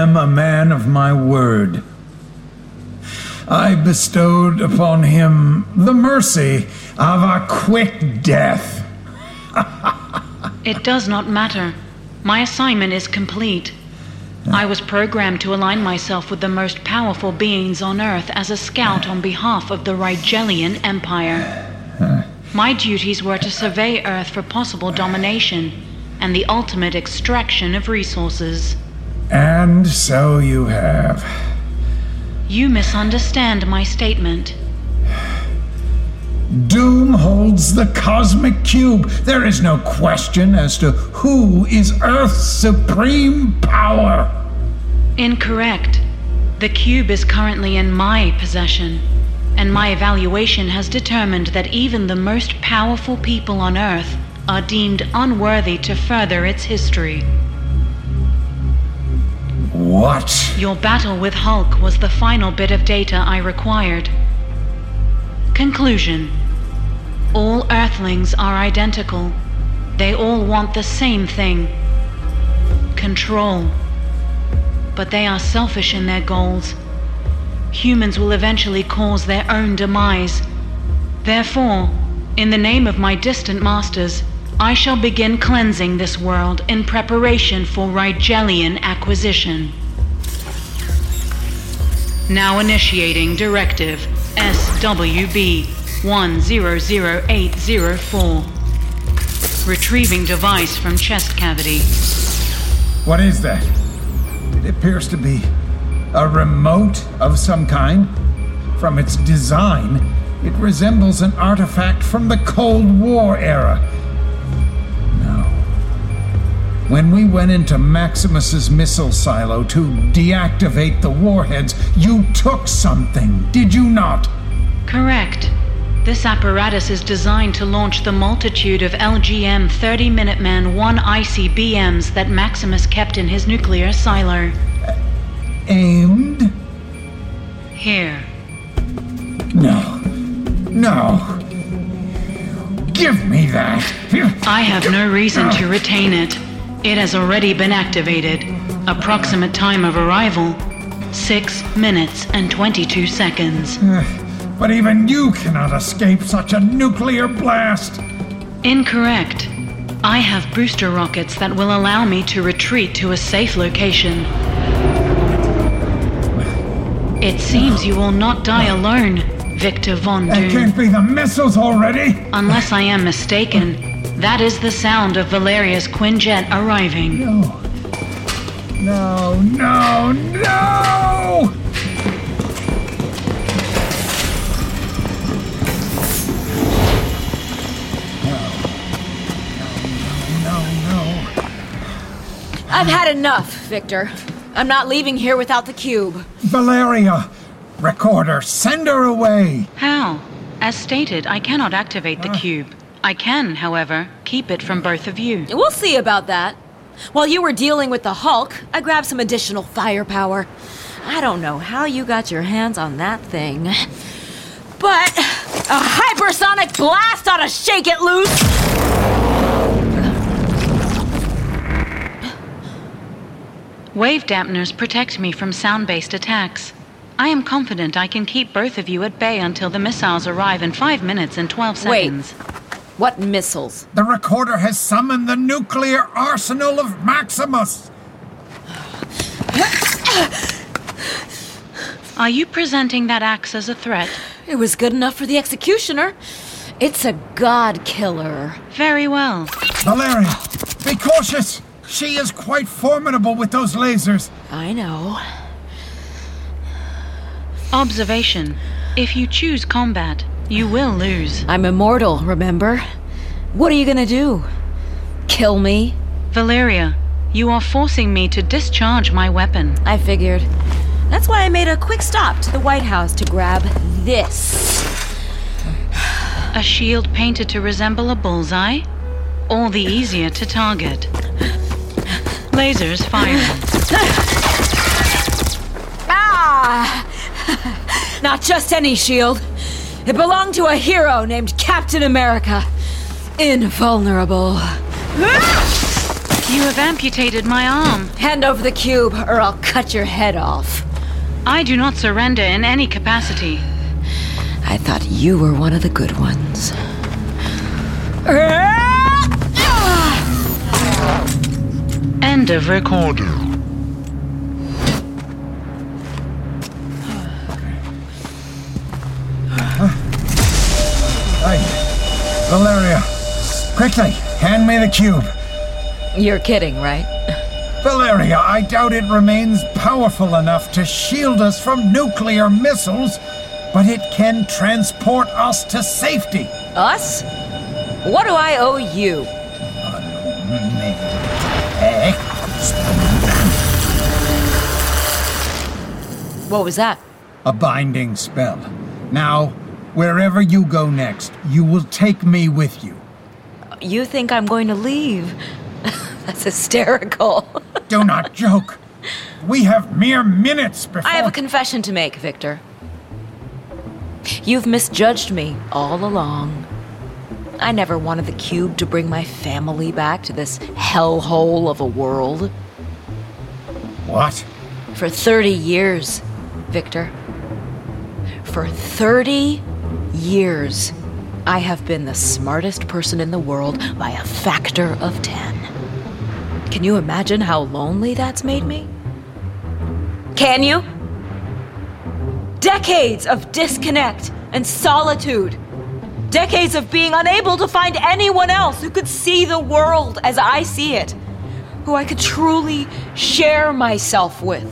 Am 0.03 0.17
a 0.17 0.27
man 0.27 0.73
of 0.73 0.85
my 0.85 1.13
word. 1.13 1.81
I 3.47 3.73
bestowed 3.73 4.59
upon 4.59 5.03
him 5.03 5.65
the 5.77 5.93
mercy 5.93 6.67
of 6.97 7.23
a 7.23 7.45
quick 7.49 8.21
death. 8.21 8.85
It 10.65 10.83
does 10.83 11.07
not 11.07 11.27
matter. 11.29 11.73
My 12.21 12.41
assignment 12.41 12.91
is 12.91 13.07
complete. 13.07 13.71
I 14.51 14.65
was 14.65 14.81
programmed 14.81 15.39
to 15.41 15.53
align 15.53 15.81
myself 15.81 16.29
with 16.29 16.41
the 16.41 16.49
most 16.49 16.83
powerful 16.83 17.31
beings 17.31 17.81
on 17.81 18.01
Earth 18.01 18.29
as 18.31 18.49
a 18.49 18.57
scout 18.57 19.07
on 19.07 19.21
behalf 19.21 19.71
of 19.71 19.85
the 19.85 19.95
Rigelian 19.95 20.83
Empire. 20.83 21.41
My 22.53 22.73
duties 22.73 23.23
were 23.23 23.37
to 23.37 23.49
survey 23.49 24.03
Earth 24.03 24.31
for 24.31 24.43
possible 24.43 24.91
domination 24.91 25.71
and 26.19 26.35
the 26.35 26.45
ultimate 26.47 26.93
extraction 26.93 27.73
of 27.73 27.87
resources. 27.87 28.75
And 29.33 29.87
so 29.87 30.37
you 30.37 30.65
have. 30.65 31.25
You 32.47 32.69
misunderstand 32.69 33.65
my 33.65 33.83
statement. 33.83 34.55
Doom 36.67 37.13
holds 37.13 37.73
the 37.73 37.87
cosmic 37.95 38.63
cube. 38.63 39.09
There 39.25 39.43
is 39.43 39.59
no 39.59 39.79
question 39.79 40.53
as 40.53 40.77
to 40.77 40.91
who 40.91 41.65
is 41.65 41.99
Earth's 42.03 42.47
supreme 42.47 43.59
power. 43.59 44.29
Incorrect. 45.17 45.99
The 46.59 46.69
cube 46.69 47.09
is 47.09 47.25
currently 47.25 47.75
in 47.75 47.91
my 47.91 48.35
possession, 48.37 48.99
and 49.57 49.73
my 49.73 49.89
evaluation 49.89 50.67
has 50.67 50.87
determined 50.87 51.47
that 51.47 51.73
even 51.73 52.05
the 52.05 52.15
most 52.15 52.61
powerful 52.61 53.17
people 53.17 53.61
on 53.61 53.79
Earth 53.79 54.15
are 54.47 54.61
deemed 54.61 55.07
unworthy 55.15 55.79
to 55.79 55.95
further 55.95 56.45
its 56.45 56.65
history. 56.65 57.23
What? 60.03 60.53
Your 60.57 60.75
battle 60.75 61.17
with 61.17 61.33
Hulk 61.33 61.81
was 61.81 61.97
the 61.97 62.09
final 62.09 62.51
bit 62.51 62.71
of 62.71 62.83
data 62.83 63.15
I 63.15 63.37
required. 63.37 64.09
Conclusion 65.53 66.29
All 67.33 67.65
Earthlings 67.71 68.33
are 68.33 68.55
identical. 68.55 69.31
They 69.95 70.13
all 70.13 70.43
want 70.43 70.73
the 70.73 70.83
same 70.83 71.25
thing 71.25 71.69
control. 72.97 73.71
But 74.93 75.09
they 75.09 75.25
are 75.25 75.39
selfish 75.39 75.93
in 75.93 76.05
their 76.05 76.19
goals. 76.19 76.75
Humans 77.71 78.19
will 78.19 78.33
eventually 78.33 78.83
cause 78.83 79.25
their 79.25 79.49
own 79.49 79.77
demise. 79.77 80.41
Therefore, 81.23 81.89
in 82.35 82.49
the 82.49 82.57
name 82.57 82.87
of 82.87 82.99
my 82.99 83.15
distant 83.15 83.61
masters, 83.61 84.21
I 84.59 84.73
shall 84.73 84.97
begin 84.97 85.37
cleansing 85.37 85.95
this 85.95 86.19
world 86.19 86.61
in 86.67 86.83
preparation 86.83 87.63
for 87.63 87.87
Rigelian 87.87 88.81
acquisition. 88.81 89.71
Now 92.29 92.59
initiating 92.59 93.35
Directive 93.35 93.99
SWB 94.37 95.65
100804. 96.05 98.43
Retrieving 99.69 100.23
device 100.23 100.77
from 100.77 100.95
chest 100.95 101.35
cavity. 101.35 101.79
What 103.03 103.19
is 103.19 103.41
that? 103.41 103.61
It 104.63 104.69
appears 104.69 105.09
to 105.09 105.17
be 105.17 105.41
a 106.13 106.25
remote 106.25 107.05
of 107.19 107.37
some 107.37 107.67
kind. 107.67 108.07
From 108.79 108.99
its 108.99 109.17
design, 109.17 109.97
it 110.45 110.53
resembles 110.53 111.21
an 111.21 111.33
artifact 111.33 112.03
from 112.03 112.29
the 112.29 112.37
Cold 112.37 113.01
War 113.01 113.37
era. 113.37 113.81
When 116.89 117.11
we 117.11 117.23
went 117.23 117.49
into 117.49 117.77
Maximus's 117.77 118.69
missile 118.69 119.13
silo 119.13 119.63
to 119.63 119.85
deactivate 120.11 121.01
the 121.01 121.09
warheads, 121.09 121.75
you 121.95 122.25
took 122.33 122.67
something, 122.67 123.47
did 123.51 123.73
you 123.73 123.83
not? 123.83 124.27
Correct. 124.85 125.49
This 126.03 126.25
apparatus 126.25 126.89
is 126.89 127.01
designed 127.01 127.55
to 127.55 127.65
launch 127.65 128.03
the 128.03 128.11
multitude 128.11 128.81
of 128.81 128.91
LGM 128.91 129.71
30 129.71 130.09
Minuteman 130.09 130.75
1 130.75 130.97
ICBMs 130.97 132.13
that 132.13 132.29
Maximus 132.29 132.85
kept 132.85 133.17
in 133.17 133.29
his 133.29 133.47
nuclear 133.47 133.93
silo. 133.93 134.51
aimed? 135.69 136.51
Here. 137.71 138.21
No. 139.55 140.01
No. 140.69 141.39
Give 142.91 143.25
me 143.25 143.45
that. 143.47 143.81
I 144.45 144.61
have 144.61 144.91
no 144.91 145.09
reason 145.09 145.49
to 145.51 145.67
retain 145.67 146.11
it. 146.11 146.37
It 146.83 146.97
has 146.97 147.15
already 147.15 147.53
been 147.53 147.71
activated. 147.71 148.43
Approximate 148.87 149.53
time 149.53 149.85
of 149.85 149.95
arrival 149.95 150.53
6 151.13 151.77
minutes 151.77 152.25
and 152.33 152.51
22 152.51 153.07
seconds. 153.07 153.77
Eh, 153.81 154.55
but 154.59 154.69
even 154.69 155.07
you 155.07 155.31
cannot 155.31 155.73
escape 155.73 156.21
such 156.23 156.51
a 156.51 156.59
nuclear 156.59 157.27
blast. 157.29 158.01
Incorrect. 158.63 159.47
I 160.03 160.17
have 160.17 160.53
booster 160.53 160.89
rockets 160.89 161.35
that 161.39 161.55
will 161.55 161.73
allow 161.73 162.03
me 162.03 162.21
to 162.23 162.43
retreat 162.43 162.93
to 162.95 163.13
a 163.13 163.17
safe 163.17 163.55
location. 163.55 164.25
It 167.23 167.39
seems 167.39 167.85
you 167.85 167.95
will 167.95 168.11
not 168.11 168.43
die 168.43 168.65
alone, 168.65 169.21
Victor 169.57 169.95
Von 169.95 170.27
Doom. 170.27 170.49
can't 170.49 170.77
be 170.77 170.89
the 170.89 171.01
missiles 171.01 171.55
already. 171.55 172.17
Unless 172.33 172.73
I 172.73 172.81
am 172.81 173.05
mistaken, 173.05 173.92
that 174.17 174.41
is 174.41 174.59
the 174.59 174.71
sound 174.71 175.17
of 175.17 175.27
Valeria's 175.27 175.87
Quinjet 175.87 176.49
arriving. 176.51 177.19
No. 177.19 177.59
No, 178.83 179.41
no, 179.41 180.11
no! 180.11 181.53
No, 190.43 190.57
no. 190.83 191.23
I've 192.69 192.87
had 192.87 193.15
enough, 193.15 193.53
Victor. 193.67 194.11
I'm 194.55 194.67
not 194.67 194.87
leaving 194.89 195.15
here 195.15 195.37
without 195.37 195.65
the 195.65 195.73
cube. 195.73 196.15
Valeria! 196.39 197.29
Recorder, 197.79 198.41
send 198.41 198.87
her 198.87 199.03
away! 199.03 199.67
How? 199.75 200.19
As 200.59 200.75
stated, 200.75 201.25
I 201.25 201.39
cannot 201.39 201.73
activate 201.73 202.21
the 202.21 202.29
ah. 202.29 202.39
cube. 202.39 202.67
I 203.05 203.13
can, 203.13 203.55
however, 203.55 204.07
keep 204.23 204.49
it 204.49 204.63
from 204.63 204.81
both 204.81 205.07
of 205.07 205.19
you. 205.19 205.45
We'll 205.49 205.71
see 205.71 205.97
about 205.97 206.27
that. 206.27 206.55
While 207.11 207.27
you 207.27 207.41
were 207.41 207.51
dealing 207.51 207.89
with 207.89 208.03
the 208.03 208.13
Hulk, 208.13 208.63
I 208.73 208.79
grabbed 208.79 209.07
some 209.07 209.19
additional 209.19 209.63
firepower. 209.63 210.47
I 211.05 211.19
don't 211.19 211.41
know 211.41 211.57
how 211.57 211.83
you 211.83 212.05
got 212.05 212.31
your 212.31 212.43
hands 212.43 212.77
on 212.77 212.95
that 212.97 213.19
thing. 213.19 213.65
But 214.79 215.17
a 215.17 215.79
hypersonic 215.79 216.77
blast 216.77 217.27
ought 217.27 217.37
to 217.37 217.49
shake 217.49 217.87
it 217.87 217.99
loose! 217.99 218.29
Wave 223.93 224.25
dampeners 224.25 224.75
protect 224.75 225.19
me 225.19 225.31
from 225.31 225.51
sound 225.51 225.87
based 225.87 226.13
attacks. 226.13 226.73
I 227.19 227.27
am 227.27 227.43
confident 227.43 227.95
I 227.95 228.07
can 228.07 228.25
keep 228.25 228.53
both 228.53 228.77
of 228.77 228.89
you 228.89 229.03
at 229.03 229.19
bay 229.19 229.39
until 229.39 229.69
the 229.69 229.77
missiles 229.77 230.25
arrive 230.25 230.63
in 230.63 230.71
5 230.71 231.03
minutes 231.03 231.37
and 231.37 231.49
12 231.49 231.77
seconds. 231.77 232.33
Wait. 232.33 232.62
Seconds. 232.93 232.99
What 232.99 233.19
missiles? 233.19 233.87
The 233.93 234.03
recorder 234.03 234.57
has 234.57 234.79
summoned 234.79 235.27
the 235.27 235.35
nuclear 235.35 236.03
arsenal 236.15 236.79
of 236.79 237.03
Maximus! 237.03 237.89
Are 242.15 242.29
you 242.29 242.45
presenting 242.45 243.07
that 243.07 243.23
axe 243.23 243.55
as 243.55 243.69
a 243.69 243.75
threat? 243.75 244.09
It 244.47 244.57
was 244.57 244.75
good 244.75 244.93
enough 244.93 245.15
for 245.15 245.25
the 245.25 245.37
executioner. 245.37 246.13
It's 246.79 247.05
a 247.05 247.13
god 247.35 247.85
killer. 247.85 248.55
Very 248.71 249.07
well. 249.07 249.47
Valeria, 249.83 250.35
be 250.85 250.95
cautious! 250.95 251.61
She 251.87 252.15
is 252.15 252.31
quite 252.31 252.67
formidable 252.67 253.35
with 253.35 253.51
those 253.51 253.75
lasers. 253.75 254.29
I 254.51 254.73
know. 254.73 255.19
Observation. 257.71 258.55
If 258.95 259.15
you 259.15 259.27
choose 259.27 259.65
combat, 259.65 260.23
you 260.49 260.67
will 260.67 260.91
lose. 260.91 261.45
I'm 261.47 261.65
immortal, 261.65 262.19
remember? 262.19 262.77
What 263.53 263.71
are 263.71 263.75
you 263.75 263.85
gonna 263.85 264.05
do? 264.05 264.43
Kill 265.27 265.59
me? 265.59 265.95
Valeria, 266.31 266.95
you 267.31 267.49
are 267.49 267.61
forcing 267.61 268.13
me 268.13 268.27
to 268.29 268.41
discharge 268.41 269.11
my 269.11 269.29
weapon. 269.29 269.75
I 269.85 269.97
figured. 269.97 270.41
That's 271.09 271.27
why 271.27 271.43
I 271.43 271.49
made 271.49 271.67
a 271.67 271.77
quick 271.77 272.01
stop 272.01 272.39
to 272.41 272.51
the 272.51 272.59
White 272.59 272.83
House 272.83 273.13
to 273.13 273.25
grab 273.25 273.61
this. 274.03 274.83
A 276.55 276.61
shield 276.61 277.11
painted 277.13 277.49
to 277.49 277.61
resemble 277.61 278.09
a 278.09 278.15
bullseye? 278.15 278.81
All 279.49 279.69
the 279.69 279.83
easier 279.83 280.29
to 280.29 280.45
target. 280.45 281.07
Lasers 282.51 283.03
firing. 283.05 283.41
Ah! 286.09 288.19
Not 288.23 288.41
just 288.41 288.73
any 288.73 288.95
shield. 288.95 289.41
It 290.05 290.17
belonged 290.17 290.53
to 290.55 290.65
a 290.65 290.75
hero 290.75 291.23
named 291.23 291.57
Captain 291.57 292.03
America. 292.03 292.63
Invulnerable. 293.39 294.55
You 296.51 296.61
have 296.63 296.77
amputated 296.77 297.45
my 297.45 297.65
arm. 297.67 298.07
Hand 298.17 298.43
over 298.43 298.61
the 298.61 298.71
cube, 298.71 299.13
or 299.13 299.39
I'll 299.39 299.57
cut 299.61 299.93
your 299.93 300.03
head 300.03 300.35
off. 300.35 300.83
I 301.45 301.63
do 301.63 301.77
not 301.77 301.95
surrender 301.95 302.41
in 302.41 302.65
any 302.65 302.85
capacity. 302.85 303.59
I 304.65 304.77
thought 304.77 305.05
you 305.09 305.39
were 305.39 305.53
one 305.53 305.71
of 305.71 305.81
the 305.81 305.89
good 305.89 306.19
ones. 306.19 306.73
End 312.21 312.49
of 312.49 312.67
recorder. 312.67 313.42
Valeria, 322.53 323.01
quickly, 323.75 324.11
hand 324.37 324.67
me 324.67 324.77
the 324.77 324.87
cube. 324.87 325.25
You're 326.15 326.37
kidding, 326.37 326.75
right? 326.75 327.03
Valeria, 327.81 328.37
I 328.37 328.61
doubt 328.61 328.93
it 328.93 329.03
remains 329.05 329.63
powerful 329.73 330.35
enough 330.35 330.71
to 330.73 330.85
shield 330.85 331.41
us 331.41 331.59
from 331.59 331.91
nuclear 331.91 332.51
missiles, 332.51 333.17
but 333.73 333.87
it 333.87 334.01
can 334.11 334.45
transport 334.45 335.29
us 335.29 335.63
to 335.63 335.81
safety. 335.81 336.47
Us? 336.75 337.23
What 338.05 338.27
do 338.27 338.35
I 338.35 338.57
owe 338.59 338.77
you? 338.77 339.23
What 346.49 346.63
was 346.63 346.75
that? 346.75 346.99
A 347.47 347.51
binding 347.51 348.15
spell. 348.15 348.59
Now, 349.11 349.53
wherever 349.93 350.41
you 350.41 350.65
go 350.65 350.89
next, 350.89 351.31
you 351.49 351.63
will 351.63 351.83
take 351.85 352.23
me 352.23 352.49
with 352.49 352.83
you. 352.83 352.99
You 353.81 354.05
think 354.05 354.31
I'm 354.31 354.45
going 354.45 354.67
to 354.67 354.75
leave? 354.75 355.33
That's 356.25 356.43
hysterical. 356.43 357.47
Do 357.87 358.03
not 358.03 358.33
joke. 358.33 358.79
We 359.47 359.65
have 359.65 359.97
mere 359.97 360.23
minutes 360.23 360.85
before. 360.85 361.09
I 361.09 361.15
have 361.15 361.27
a 361.27 361.31
confession 361.31 361.81
to 361.83 361.91
make, 361.91 362.15
Victor. 362.15 362.59
You've 364.45 364.65
misjudged 364.65 365.31
me 365.31 365.57
all 365.71 366.03
along. 366.03 366.65
I 367.59 367.71
never 367.71 367.97
wanted 367.97 368.25
the 368.25 368.33
cube 368.33 368.77
to 368.77 368.85
bring 368.85 369.09
my 369.09 369.23
family 369.23 369.91
back 369.91 370.23
to 370.23 370.33
this 370.33 370.59
hellhole 370.59 371.69
of 371.69 371.81
a 371.81 371.85
world. 371.85 372.49
what? 374.05 374.33
For 374.95 375.09
30 375.09 375.49
years, 375.49 376.21
Victor. 376.69 377.11
For 378.43 378.67
30 378.67 379.61
years, 380.13 380.93
I 381.45 381.59
have 381.59 381.85
been 381.85 382.05
the 382.05 382.13
smartest 382.13 382.87
person 382.87 383.19
in 383.19 383.31
the 383.31 383.39
world 383.39 383.79
by 383.97 384.11
a 384.11 384.23
factor 384.23 384.97
of 385.01 385.21
10. 385.21 386.71
Can 386.71 386.83
you 386.83 386.95
imagine 386.95 387.41
how 387.41 387.61
lonely 387.61 388.13
that's 388.13 388.43
made 388.43 388.63
me? 388.63 388.87
Can 390.35 390.63
you? 390.63 390.83
Decades 392.59 393.27
of 393.27 393.51
disconnect 393.51 394.31
and 394.53 394.65
solitude. 394.65 395.57
Decades 396.29 396.75
of 396.75 396.89
being 396.89 397.13
unable 397.13 397.57
to 397.57 397.67
find 397.67 397.95
anyone 397.97 398.49
else 398.49 398.81
who 398.81 398.89
could 398.89 399.07
see 399.07 399.45
the 399.45 399.59
world 399.59 400.17
as 400.23 400.37
I 400.37 400.63
see 400.63 400.95
it, 400.95 401.11
who 401.85 401.93
I 401.93 402.05
could 402.05 402.19
truly 402.19 402.87
share 403.15 403.73
myself 403.73 404.41
with, 404.41 404.63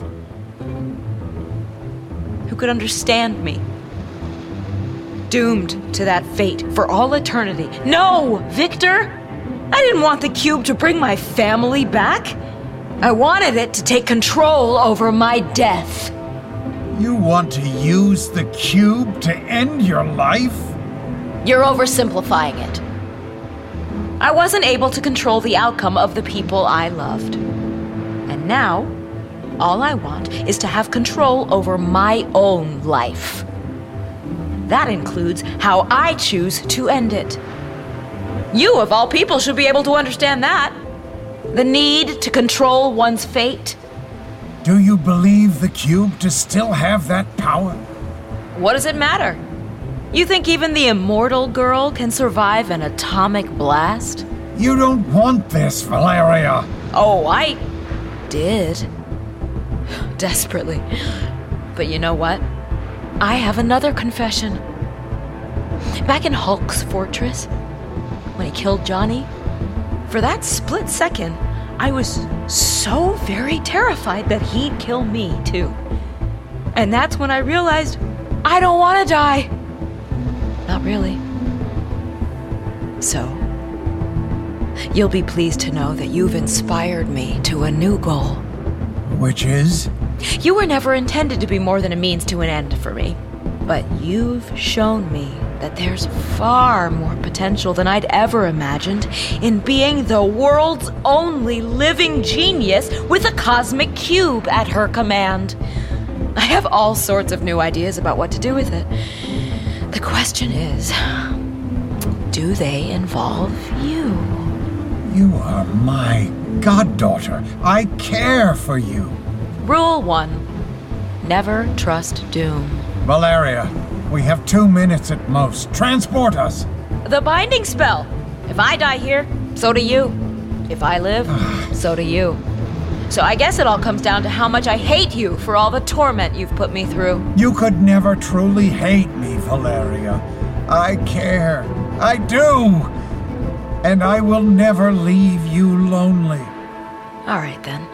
who 2.49 2.55
could 2.55 2.69
understand 2.69 3.43
me. 3.43 3.59
Doomed 5.31 5.95
to 5.95 6.05
that 6.05 6.25
fate 6.35 6.61
for 6.73 6.85
all 6.91 7.13
eternity. 7.13 7.69
No, 7.85 8.45
Victor! 8.49 9.09
I 9.71 9.81
didn't 9.81 10.01
want 10.01 10.19
the 10.19 10.27
cube 10.29 10.65
to 10.65 10.73
bring 10.73 10.99
my 10.99 11.15
family 11.15 11.85
back. 11.85 12.27
I 13.01 13.13
wanted 13.13 13.55
it 13.55 13.73
to 13.75 13.83
take 13.83 14.05
control 14.05 14.77
over 14.77 15.09
my 15.11 15.39
death. 15.39 16.11
You 16.99 17.15
want 17.15 17.53
to 17.53 17.61
use 17.61 18.29
the 18.29 18.43
cube 18.51 19.21
to 19.21 19.33
end 19.33 19.83
your 19.83 20.03
life? 20.03 20.55
You're 21.45 21.63
oversimplifying 21.63 22.59
it. 22.69 22.81
I 24.21 24.31
wasn't 24.31 24.65
able 24.65 24.89
to 24.89 24.99
control 24.99 25.39
the 25.39 25.55
outcome 25.55 25.97
of 25.97 26.13
the 26.13 26.23
people 26.23 26.65
I 26.65 26.89
loved. 26.89 27.35
And 27.35 28.47
now, 28.47 28.85
All 29.61 29.83
I 29.83 29.93
want 29.93 30.33
is 30.49 30.57
to 30.57 30.67
have 30.67 30.89
control 30.89 31.53
over 31.53 31.77
my 31.77 32.27
own 32.33 32.81
life. 32.81 33.45
That 34.71 34.87
includes 34.87 35.41
how 35.59 35.85
I 35.91 36.13
choose 36.13 36.61
to 36.67 36.87
end 36.87 37.11
it. 37.11 37.37
You, 38.53 38.79
of 38.79 38.93
all 38.93 39.05
people, 39.05 39.37
should 39.37 39.57
be 39.57 39.67
able 39.67 39.83
to 39.83 39.95
understand 39.95 40.43
that. 40.43 40.73
The 41.55 41.65
need 41.65 42.21
to 42.21 42.31
control 42.31 42.93
one's 42.93 43.25
fate. 43.25 43.75
Do 44.63 44.79
you 44.79 44.95
believe 44.95 45.59
the 45.59 45.67
cube 45.67 46.17
to 46.19 46.31
still 46.31 46.71
have 46.71 47.09
that 47.09 47.35
power? 47.35 47.73
What 48.59 48.71
does 48.73 48.85
it 48.85 48.95
matter? 48.95 49.37
You 50.13 50.25
think 50.25 50.47
even 50.47 50.73
the 50.73 50.87
immortal 50.87 51.49
girl 51.49 51.91
can 51.91 52.09
survive 52.09 52.71
an 52.71 52.81
atomic 52.81 53.49
blast? 53.49 54.25
You 54.55 54.77
don't 54.77 55.05
want 55.11 55.49
this, 55.49 55.81
Valeria. 55.81 56.63
Oh, 56.93 57.27
I 57.27 57.57
did. 58.29 58.87
Desperately. 60.17 60.81
But 61.75 61.87
you 61.87 61.99
know 61.99 62.13
what? 62.13 62.39
I 63.21 63.35
have 63.35 63.59
another 63.59 63.93
confession. 63.93 64.55
Back 66.07 66.25
in 66.25 66.33
Hulk's 66.33 66.81
fortress, 66.81 67.45
when 68.35 68.47
he 68.47 68.51
killed 68.51 68.83
Johnny, 68.83 69.27
for 70.09 70.21
that 70.21 70.43
split 70.43 70.89
second, 70.89 71.37
I 71.77 71.91
was 71.91 72.25
so 72.47 73.13
very 73.27 73.59
terrified 73.59 74.27
that 74.29 74.41
he'd 74.41 74.79
kill 74.79 75.05
me 75.05 75.39
too. 75.45 75.67
And 76.75 76.91
that's 76.91 77.19
when 77.19 77.29
I 77.29 77.37
realized 77.37 77.99
I 78.43 78.59
don't 78.59 78.79
want 78.79 79.07
to 79.07 79.13
die. 79.13 79.51
Not 80.67 80.83
really. 80.83 81.15
So, 83.01 83.21
you'll 84.95 85.09
be 85.09 85.21
pleased 85.21 85.59
to 85.59 85.71
know 85.71 85.93
that 85.93 86.07
you've 86.07 86.33
inspired 86.33 87.07
me 87.07 87.39
to 87.43 87.65
a 87.65 87.71
new 87.71 87.99
goal. 87.99 88.33
Which 89.19 89.45
is? 89.45 89.91
You 90.41 90.55
were 90.55 90.65
never 90.65 90.93
intended 90.93 91.41
to 91.41 91.47
be 91.47 91.59
more 91.59 91.81
than 91.81 91.91
a 91.91 91.95
means 91.95 92.25
to 92.25 92.41
an 92.41 92.49
end 92.49 92.77
for 92.77 92.93
me. 92.93 93.15
But 93.61 93.89
you've 94.01 94.57
shown 94.57 95.11
me 95.11 95.31
that 95.59 95.75
there's 95.75 96.07
far 96.37 96.89
more 96.89 97.15
potential 97.17 97.73
than 97.73 97.87
I'd 97.87 98.05
ever 98.05 98.47
imagined 98.47 99.07
in 99.41 99.59
being 99.59 100.05
the 100.05 100.23
world's 100.23 100.89
only 101.05 101.61
living 101.61 102.23
genius 102.23 102.89
with 103.03 103.25
a 103.25 103.31
cosmic 103.33 103.95
cube 103.95 104.47
at 104.47 104.67
her 104.67 104.87
command. 104.87 105.55
I 106.35 106.41
have 106.41 106.65
all 106.65 106.95
sorts 106.95 107.31
of 107.31 107.43
new 107.43 107.59
ideas 107.59 107.97
about 107.97 108.17
what 108.17 108.31
to 108.31 108.39
do 108.39 108.55
with 108.55 108.73
it. 108.73 108.87
The 109.91 109.99
question 109.99 110.51
is 110.51 110.91
do 112.31 112.55
they 112.55 112.89
involve 112.89 113.51
you? 113.83 114.05
You 115.13 115.35
are 115.35 115.65
my 115.65 116.31
goddaughter. 116.61 117.43
I 117.61 117.85
care 117.97 118.55
for 118.55 118.77
you. 118.77 119.20
Rule 119.65 120.01
one 120.01 120.47
never 121.27 121.71
trust 121.77 122.29
Doom. 122.31 122.67
Valeria, 123.05 123.69
we 124.11 124.21
have 124.21 124.45
two 124.45 124.67
minutes 124.67 125.11
at 125.11 125.29
most. 125.29 125.73
Transport 125.73 126.35
us. 126.35 126.65
The 127.07 127.21
binding 127.21 127.63
spell. 127.63 128.05
If 128.49 128.59
I 128.59 128.75
die 128.75 128.97
here, 128.97 129.27
so 129.55 129.71
do 129.71 129.81
you. 129.81 130.11
If 130.69 130.83
I 130.83 130.99
live, 130.99 131.27
so 131.75 131.95
do 131.95 132.01
you. 132.01 132.37
So 133.09 133.21
I 133.21 133.35
guess 133.35 133.59
it 133.59 133.67
all 133.67 133.77
comes 133.77 134.01
down 134.01 134.23
to 134.23 134.29
how 134.29 134.47
much 134.47 134.67
I 134.67 134.77
hate 134.77 135.15
you 135.15 135.37
for 135.37 135.55
all 135.55 135.69
the 135.69 135.81
torment 135.81 136.35
you've 136.35 136.55
put 136.55 136.73
me 136.73 136.85
through. 136.85 137.23
You 137.37 137.53
could 137.53 137.81
never 137.81 138.15
truly 138.15 138.67
hate 138.67 139.09
me, 139.15 139.37
Valeria. 139.37 140.15
I 140.69 140.95
care. 141.05 141.63
I 141.99 142.17
do. 142.17 142.67
And 143.83 144.03
I 144.03 144.21
will 144.21 144.43
never 144.43 144.91
leave 144.91 145.45
you 145.47 145.87
lonely. 145.87 146.39
All 147.27 147.37
right 147.37 147.61
then. 147.63 147.87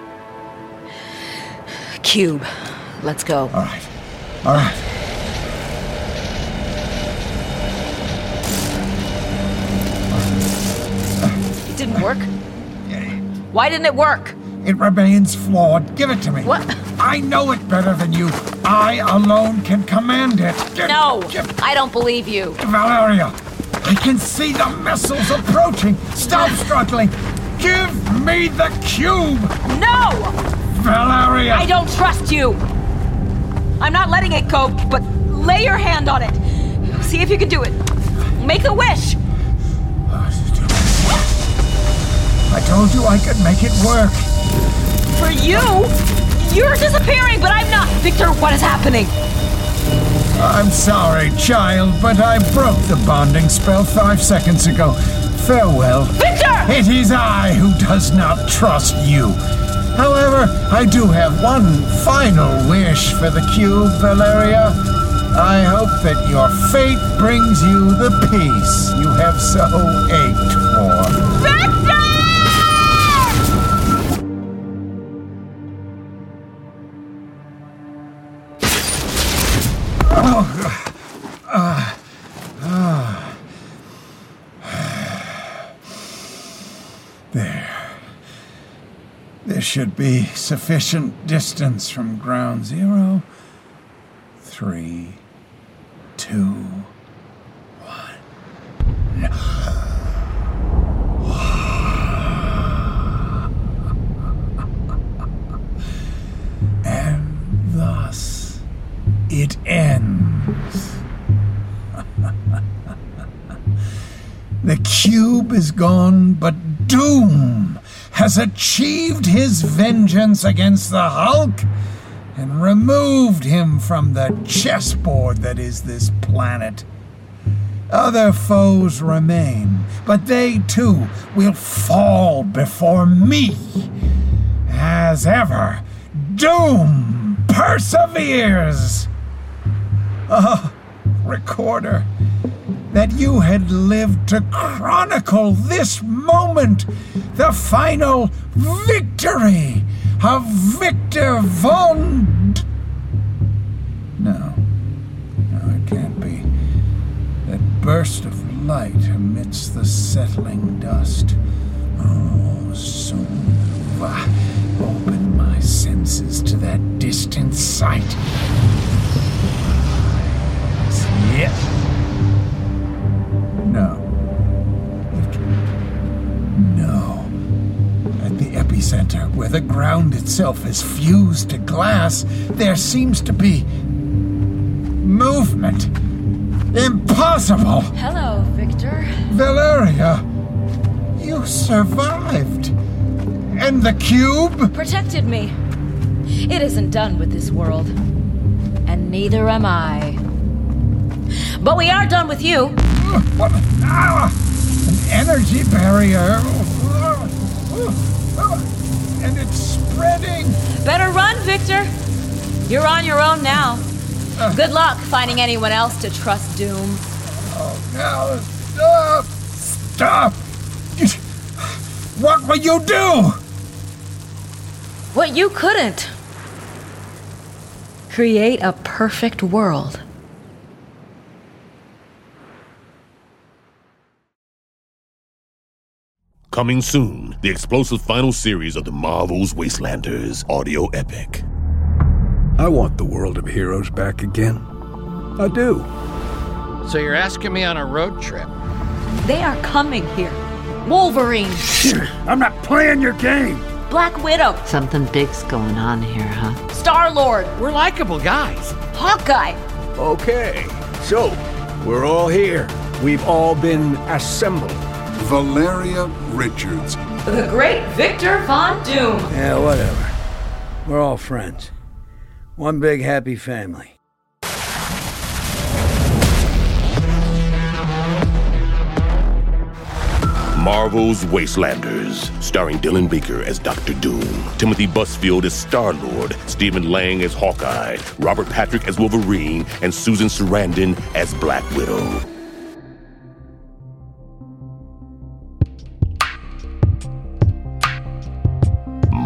Cube. 2.07 2.41
Let's 3.03 3.25
go. 3.25 3.49
All 3.53 3.63
right. 3.63 3.87
All 4.45 4.53
right. 4.53 4.73
It 11.69 11.77
didn't 11.77 12.01
work. 12.01 12.17
Why 13.51 13.69
didn't 13.69 13.85
it 13.87 13.95
work? 13.95 14.35
It 14.65 14.77
remains 14.77 15.35
flawed. 15.35 15.95
Give 15.95 16.09
it 16.09 16.21
to 16.23 16.31
me. 16.31 16.43
What? 16.43 16.63
I 16.97 17.19
know 17.19 17.51
it 17.51 17.67
better 17.67 17.93
than 17.93 18.13
you. 18.13 18.29
I 18.63 19.01
alone 19.05 19.61
can 19.63 19.83
command 19.83 20.39
it. 20.39 20.55
No, 20.87 21.21
I 21.61 21.73
don't 21.73 21.91
believe 21.91 22.27
you. 22.27 22.51
Valeria, 22.53 23.33
I 23.73 23.95
can 23.95 24.17
see 24.17 24.53
the 24.53 24.69
missiles 24.83 25.29
approaching. 25.29 25.97
Stop 26.15 26.49
struggling. 26.65 27.09
Give 27.59 28.21
me 28.25 28.47
the 28.47 28.69
cube, 28.85 29.41
No! 29.79 30.53
Valeria. 30.81 31.55
I 31.55 31.65
don't 31.65 31.89
trust 31.93 32.31
you! 32.31 32.53
I'm 33.79 33.93
not 33.93 34.09
letting 34.09 34.31
it 34.31 34.47
go, 34.47 34.69
but 34.89 35.01
lay 35.27 35.63
your 35.63 35.77
hand 35.77 36.09
on 36.09 36.21
it. 36.23 36.33
See 37.03 37.19
if 37.19 37.29
you 37.29 37.37
can 37.37 37.49
do 37.49 37.61
it. 37.63 37.71
Make 38.45 38.65
a 38.65 38.73
wish! 38.73 39.15
I 42.49 42.61
told 42.65 42.93
you 42.93 43.03
I 43.05 43.19
could 43.19 43.39
make 43.43 43.59
it 43.61 43.71
work. 43.85 44.11
For 45.19 45.31
you? 45.31 45.61
You're 46.55 46.75
disappearing, 46.75 47.39
but 47.39 47.51
I'm 47.51 47.69
not! 47.69 47.87
Victor, 48.01 48.27
what 48.41 48.53
is 48.53 48.61
happening? 48.61 49.05
I'm 50.39 50.69
sorry, 50.69 51.31
child, 51.37 51.93
but 52.01 52.19
I 52.19 52.39
broke 52.53 52.77
the 52.87 53.01
bonding 53.05 53.49
spell 53.49 53.83
five 53.83 54.21
seconds 54.21 54.67
ago. 54.67 54.93
Farewell. 55.45 56.05
Victor! 56.05 56.71
It 56.71 56.87
is 56.87 57.11
I 57.11 57.53
who 57.53 57.77
does 57.79 58.11
not 58.11 58.49
trust 58.49 58.95
you. 59.05 59.33
However, 59.97 60.45
I 60.71 60.85
do 60.85 61.07
have 61.07 61.41
one 61.41 61.65
final 62.05 62.69
wish 62.69 63.13
for 63.13 63.31
the 63.31 63.41
cube, 63.53 63.91
Valeria. 63.99 64.67
I 65.35 65.63
hope 65.63 65.89
that 66.03 66.29
your 66.29 66.49
fate 66.71 67.01
brings 67.17 67.63
you 67.63 67.89
the 67.95 68.11
peace 68.29 68.93
you 69.01 69.09
have 69.09 69.41
so 69.41 69.65
ached 70.09 70.53
for. 70.75 71.26
Should 89.77 89.95
be 89.95 90.23
sufficient 90.33 91.27
distance 91.27 91.87
from 91.87 92.17
ground 92.17 92.65
zero. 92.65 93.21
Three, 94.39 95.09
two, 96.17 96.65
one. 97.83 98.15
And 106.83 107.37
thus 107.67 108.59
it 109.29 109.57
ends. 109.67 110.95
The 114.63 114.77
cube 114.77 115.53
is 115.53 115.71
gone, 115.71 116.33
but 116.33 116.87
Doom 116.87 117.79
has 118.17 118.35
achieved 118.35 119.27
his 119.27 119.61
vengeance 119.61 120.43
against 120.43 120.89
the 120.89 121.07
Hulk 121.07 121.61
and 122.35 122.63
removed 122.63 123.43
him 123.43 123.77
from 123.77 124.13
the 124.13 124.35
chessboard 124.43 125.37
that 125.43 125.59
is 125.59 125.83
this 125.83 126.09
planet. 126.21 126.83
Other 127.91 128.33
foes 128.33 129.03
remain, 129.03 129.85
but 130.07 130.25
they 130.25 130.57
too 130.67 131.07
will 131.35 131.53
fall 131.53 132.43
before 132.43 133.05
me. 133.05 133.55
As 134.69 135.27
ever, 135.27 135.83
Doom 136.33 137.45
perseveres. 137.47 139.07
Oh, 140.27 140.73
Recorder, 141.23 142.03
that 142.97 143.11
you 143.11 143.41
had 143.41 143.69
lived 143.69 144.27
to 144.27 144.41
chronicle 144.49 145.51
this 145.51 146.01
moment, 146.01 146.83
the 147.35 147.51
final 147.51 148.31
victory 148.55 149.83
of 150.23 150.43
Victor 150.47 151.37
von. 151.43 152.53
D- 152.53 152.63
No, 154.17 154.51
no, 155.51 155.75
it 155.75 155.85
can't 155.85 156.19
be. 156.19 156.41
That 157.45 157.59
burst 157.81 158.25
of 158.25 158.65
light 158.65 159.05
amidst 159.09 159.75
the 159.75 159.85
settling 159.85 160.79
dust. 160.79 161.35
Oh, 161.99 162.73
I 164.01 164.27
opened 164.81 165.37
my 165.37 165.59
senses 165.59 166.41
to 166.41 166.57
that 166.57 166.97
distant 166.97 167.53
sight. 167.53 168.15
It? 171.39 171.76
No. 173.77 173.93
No. 176.75 177.23
At 178.25 178.39
the 178.39 178.55
epicenter, 178.55 179.31
where 179.35 179.49
the 179.49 179.61
ground 179.61 180.15
itself 180.15 180.65
is 180.65 180.81
fused 180.81 181.51
to 181.51 181.59
glass, 181.59 182.25
there 182.49 182.75
seems 182.75 183.21
to 183.21 183.33
be 183.33 183.63
movement. 185.05 185.85
Impossible! 186.75 187.81
Hello, 188.01 188.41
Victor. 188.55 189.05
Valeria, 189.33 190.25
you 191.19 191.45
survived. 191.45 192.69
And 193.59 193.83
the 193.83 193.93
cube? 193.93 194.73
Protected 194.73 195.25
me. 195.25 195.53
It 196.25 196.63
isn't 196.63 196.89
done 196.89 197.19
with 197.19 197.31
this 197.31 197.51
world. 197.51 197.87
And 198.87 199.11
neither 199.11 199.47
am 199.47 199.67
I. 199.67 200.17
But 201.61 201.77
we 201.77 201.91
are 201.91 202.07
done 202.07 202.27
with 202.27 202.41
you. 202.41 202.75
What? 203.37 203.51
An 203.53 204.95
energy 205.09 205.63
barrier. 205.69 206.41
And 209.23 209.37
it's 209.37 209.57
spreading. 209.57 210.45
Better 210.83 211.09
run, 211.11 211.37
Victor. 211.39 211.85
You're 212.71 212.87
on 212.87 213.05
your 213.05 213.21
own 213.21 213.41
now. 213.43 213.77
Good 214.55 214.71
luck 214.71 214.97
finding 214.97 215.39
anyone 215.41 215.71
else 215.71 215.99
to 216.01 216.09
trust 216.09 216.57
Doom. 216.57 216.97
Oh, 217.59 217.75
now 217.93 218.37
stop! 218.73 219.25
Stop! 219.25 220.33
What 222.19 222.47
will 222.47 222.57
you 222.57 222.79
do? 222.83 223.33
What 225.13 225.35
you 225.35 225.49
couldn't. 225.49 226.09
Create 228.09 228.61
a 228.61 228.73
perfect 228.73 229.41
world. 229.41 230.01
Coming 236.57 236.81
soon, 236.81 237.37
the 237.41 237.51
explosive 237.51 238.01
final 238.01 238.31
series 238.31 238.75
of 238.75 238.83
the 238.83 238.91
Marvel's 238.91 239.53
Wastelanders 239.53 240.43
audio 240.49 240.87
epic. 240.87 241.43
I 242.57 242.67
want 242.67 242.97
the 242.97 243.05
world 243.05 243.37
of 243.37 243.45
heroes 243.45 243.91
back 243.91 244.23
again. 244.23 244.57
I 245.39 245.49
do. 245.49 245.85
So 246.89 246.97
you're 246.97 247.13
asking 247.13 247.53
me 247.53 247.63
on 247.63 247.77
a 247.77 247.85
road 247.85 248.23
trip? 248.23 248.49
They 249.27 249.43
are 249.43 249.55
coming 249.61 250.03
here. 250.15 250.33
Wolverine, 250.87 251.53
I'm 252.27 252.39
not 252.39 252.55
playing 252.63 253.03
your 253.03 253.13
game. 253.13 253.63
Black 253.91 254.23
Widow, 254.23 254.59
Something 254.65 255.05
big's 255.13 255.43
going 255.43 255.77
on 255.77 256.01
here, 256.01 256.25
huh? 256.25 256.69
Star 256.69 257.13
Lord, 257.13 257.45
We're 257.61 257.71
likable 257.71 258.19
guys. 258.19 258.71
Hawkeye. 258.95 259.53
Okay, 259.99 260.65
so 261.03 261.27
we're 261.85 262.07
all 262.07 262.27
here. 262.29 262.67
We've 263.03 263.23
all 263.25 263.53
been 263.53 263.95
assembled. 264.07 264.86
Valeria 265.25 266.05
Richards. 266.31 266.95
The 267.25 267.47
great 267.49 267.83
Victor 267.93 268.39
Von 268.45 268.83
Doom. 268.83 269.19
Yeah, 269.33 269.57
whatever. 269.59 270.11
We're 270.87 271.01
all 271.01 271.17
friends. 271.17 271.71
One 272.55 272.79
big 272.79 273.01
happy 273.01 273.35
family. 273.35 273.97
Marvel's 280.67 281.23
Wastelanders, 281.25 282.29
starring 282.43 282.77
Dylan 282.79 283.09
Baker 283.09 283.41
as 283.41 283.57
Doctor 283.57 283.93
Doom, 283.93 284.43
Timothy 284.57 284.85
Busfield 284.85 285.45
as 285.45 285.53
Star 285.53 285.93
Lord, 285.93 286.35
Stephen 286.45 286.89
Lang 286.91 287.21
as 287.21 287.33
Hawkeye, 287.33 287.97
Robert 288.19 288.49
Patrick 288.49 288.85
as 288.85 288.99
Wolverine, 288.99 289.65
and 289.81 289.93
Susan 289.93 290.27
Sarandon 290.27 290.99
as 291.15 291.33
Black 291.35 291.63
Widow. 291.71 292.36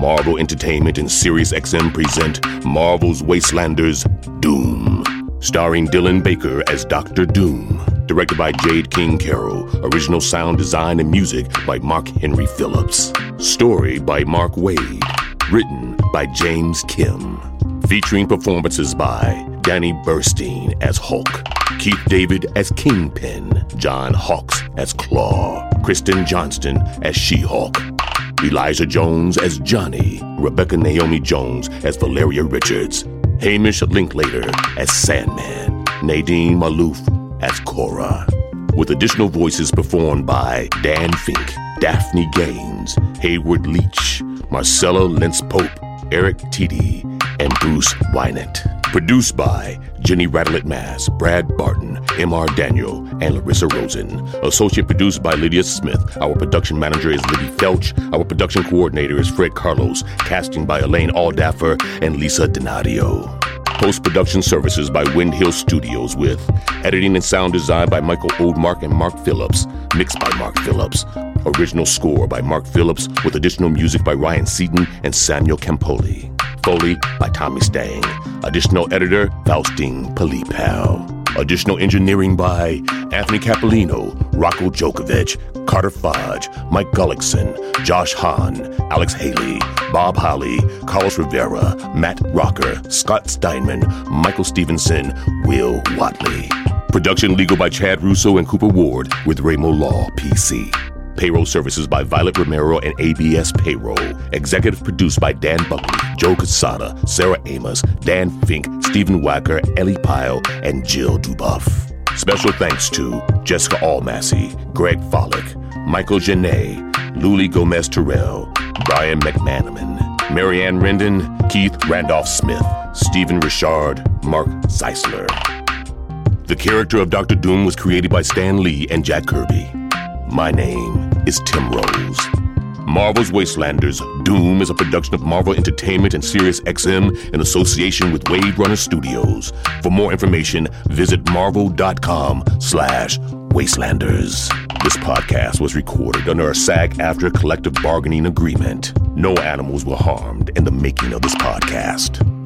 Marvel 0.01 0.39
Entertainment 0.39 0.97
and 0.97 1.07
SiriusXM 1.07 1.93
present 1.93 2.65
Marvel's 2.65 3.21
Wastelanders 3.21 4.01
Doom, 4.41 5.03
starring 5.41 5.85
Dylan 5.85 6.23
Baker 6.23 6.63
as 6.71 6.85
Dr. 6.85 7.23
Doom, 7.27 7.79
directed 8.07 8.35
by 8.35 8.51
Jade 8.51 8.89
King 8.89 9.19
Carroll, 9.19 9.69
original 9.93 10.19
sound 10.19 10.57
design 10.57 10.99
and 10.99 11.11
music 11.11 11.45
by 11.67 11.77
Mark 11.77 12.07
Henry 12.07 12.47
Phillips, 12.47 13.13
story 13.37 13.99
by 13.99 14.23
Mark 14.23 14.57
Wade, 14.57 15.03
written 15.51 15.95
by 16.11 16.25
James 16.25 16.83
Kim, 16.87 17.39
featuring 17.81 18.27
performances 18.27 18.95
by 18.95 19.47
Danny 19.61 19.93
Burstein 20.03 20.75
as 20.81 20.97
Hulk, 20.97 21.43
Keith 21.77 22.03
David 22.07 22.47
as 22.55 22.71
Kingpin, 22.71 23.63
John 23.75 24.15
Hawkes 24.15 24.63
as 24.77 24.93
Claw, 24.93 25.69
Kristen 25.83 26.25
Johnston 26.25 26.77
as 27.03 27.15
She-Hulk, 27.15 27.77
Elijah 28.43 28.85
Jones 28.87 29.37
as 29.37 29.59
Johnny, 29.59 30.19
Rebecca 30.39 30.75
Naomi 30.75 31.19
Jones 31.19 31.69
as 31.83 31.95
Valeria 31.97 32.43
Richards, 32.43 33.03
Hamish 33.39 33.81
Linklater 33.83 34.49
as 34.77 34.91
Sandman, 34.91 35.83
Nadine 36.01 36.57
Malouf 36.57 36.99
as 37.43 37.59
Cora, 37.61 38.25
with 38.75 38.89
additional 38.89 39.29
voices 39.29 39.71
performed 39.71 40.25
by 40.25 40.67
Dan 40.81 41.13
Fink, 41.13 41.53
Daphne 41.79 42.27
Gaines, 42.33 42.95
Hayward 43.19 43.67
Leach, 43.67 44.23
Marcella 44.49 45.03
Lentz 45.03 45.41
Pope, 45.41 45.69
Eric 46.11 46.37
Tiede, 46.51 47.03
and 47.39 47.53
Bruce 47.59 47.93
Wynant. 48.13 48.80
Produced 48.91 49.37
by 49.37 49.79
Jenny 50.01 50.27
Radelet 50.27 50.65
Mast, 50.65 51.17
Brad 51.17 51.55
Barton, 51.55 51.97
M.R. 52.19 52.45
Daniel, 52.57 53.07
and 53.21 53.35
Larissa 53.35 53.67
Rosen. 53.67 54.19
Associate 54.43 54.85
produced 54.85 55.23
by 55.23 55.33
Lydia 55.33 55.63
Smith. 55.63 56.17
Our 56.17 56.35
production 56.35 56.77
manager 56.77 57.09
is 57.09 57.25
Libby 57.27 57.55
Felch. 57.55 57.97
Our 58.13 58.25
production 58.25 58.63
coordinator 58.65 59.17
is 59.17 59.29
Fred 59.29 59.55
Carlos. 59.55 60.03
Casting 60.17 60.65
by 60.65 60.79
Elaine 60.79 61.09
Aldaffer 61.11 61.81
and 62.01 62.17
Lisa 62.17 62.49
Donadio. 62.49 63.39
Post 63.79 64.03
production 64.03 64.41
services 64.41 64.89
by 64.89 65.05
Wind 65.15 65.35
Hill 65.35 65.53
Studios 65.53 66.17
with 66.17 66.41
editing 66.83 67.15
and 67.15 67.23
sound 67.23 67.53
design 67.53 67.87
by 67.87 68.01
Michael 68.01 68.29
Oldmark 68.31 68.83
and 68.83 68.93
Mark 68.93 69.17
Phillips. 69.19 69.67
Mixed 69.95 70.19
by 70.19 70.29
Mark 70.37 70.57
Phillips. 70.59 71.05
Original 71.57 71.85
score 71.85 72.27
by 72.27 72.41
Mark 72.41 72.67
Phillips 72.67 73.07
with 73.23 73.35
additional 73.35 73.69
music 73.69 74.03
by 74.03 74.13
Ryan 74.13 74.45
Seaton 74.45 74.85
and 75.03 75.15
Samuel 75.15 75.57
Campoli. 75.57 76.30
Foley 76.63 76.97
by 77.19 77.29
Tommy 77.29 77.61
Stang. 77.61 78.03
Additional 78.43 78.91
editor, 78.93 79.27
Faustine 79.45 80.13
Palipal. 80.15 81.37
Additional 81.37 81.77
engineering 81.79 82.35
by 82.35 82.81
Anthony 83.11 83.39
Capolino, 83.39 84.15
Rocco 84.33 84.69
Djokovic, 84.69 85.37
Carter 85.65 85.89
Fudge, 85.89 86.49
Mike 86.71 86.91
Gullickson, 86.91 87.55
Josh 87.85 88.13
Hahn, 88.13 88.61
Alex 88.91 89.13
Haley, 89.13 89.59
Bob 89.93 90.17
Holly, 90.17 90.57
Carlos 90.87 91.17
Rivera, 91.17 91.75
Matt 91.95 92.19
Rocker, 92.25 92.81
Scott 92.89 93.29
Steinman, 93.29 93.85
Michael 94.09 94.43
Stevenson, 94.43 95.13
Will 95.45 95.81
Watley. 95.95 96.49
Production 96.89 97.37
legal 97.37 97.55
by 97.55 97.69
Chad 97.69 98.03
Russo 98.03 98.37
and 98.37 98.47
Cooper 98.47 98.67
Ward 98.67 99.13
with 99.25 99.39
Ramo 99.39 99.69
Law 99.69 100.09
PC. 100.17 100.90
Payroll 101.17 101.45
services 101.45 101.87
by 101.87 102.03
Violet 102.03 102.37
Romero 102.37 102.79
and 102.79 102.93
ABS 102.99 103.51
Payroll. 103.51 103.99
Executive 104.33 104.83
produced 104.83 105.19
by 105.19 105.33
Dan 105.33 105.59
Buckley, 105.69 105.97
Joe 106.17 106.35
Quesada, 106.35 106.97
Sarah 107.07 107.41
Amos, 107.45 107.81
Dan 108.01 108.29
Fink, 108.41 108.65
Stephen 108.83 109.21
Wacker, 109.21 109.61
Ellie 109.77 109.97
Pyle, 109.97 110.41
and 110.63 110.85
Jill 110.85 111.17
Dubuff. 111.17 111.91
Special 112.17 112.51
thanks 112.53 112.89
to 112.91 113.21
Jessica 113.43 113.77
Almassy, 113.77 114.53
Greg 114.73 114.99
Follick, 115.09 115.55
Michael 115.87 116.19
Genet, 116.19 116.77
Luli 117.15 117.51
Gomez 117.51 117.87
Terrell, 117.87 118.51
Brian 118.85 119.19
McManaman, 119.21 120.31
Marianne 120.31 120.79
Rendon, 120.79 121.49
Keith 121.49 121.75
Randolph 121.87 122.27
Smith, 122.27 122.65
Stephen 122.93 123.39
Richard, 123.39 124.03
Mark 124.23 124.47
Zeisler. 124.67 125.27
The 126.47 126.55
character 126.55 126.97
of 126.97 127.09
Dr. 127.09 127.35
Doom 127.35 127.65
was 127.65 127.75
created 127.75 128.11
by 128.11 128.21
Stan 128.21 128.61
Lee 128.61 128.87
and 128.89 129.05
Jack 129.05 129.25
Kirby. 129.25 129.80
My 130.31 130.49
name 130.49 131.11
is 131.27 131.41
Tim 131.41 131.69
Rose. 131.69 132.19
Marvel's 132.87 133.31
Wastelanders 133.31 133.99
Doom 134.23 134.61
is 134.61 134.69
a 134.69 134.73
production 134.73 135.13
of 135.13 135.21
Marvel 135.21 135.53
Entertainment 135.53 136.13
and 136.13 136.23
Sirius 136.23 136.61
XM 136.61 137.33
in 137.33 137.41
association 137.41 138.13
with 138.13 138.29
Wave 138.29 138.57
Runner 138.57 138.77
Studios. 138.77 139.51
For 139.83 139.89
more 139.89 140.13
information, 140.13 140.69
visit 140.85 141.29
marvel.com 141.31 142.45
slash 142.61 143.19
wastelanders. 143.49 144.47
This 144.83 144.95
podcast 144.97 145.59
was 145.59 145.75
recorded 145.75 146.29
under 146.29 146.49
a 146.49 146.55
SAG-AFTRA 146.55 147.33
collective 147.33 147.73
bargaining 147.83 148.25
agreement. 148.25 148.93
No 149.17 149.33
animals 149.33 149.83
were 149.83 149.97
harmed 149.97 150.49
in 150.55 150.63
the 150.63 150.71
making 150.71 151.11
of 151.11 151.21
this 151.21 151.35
podcast. 151.35 152.40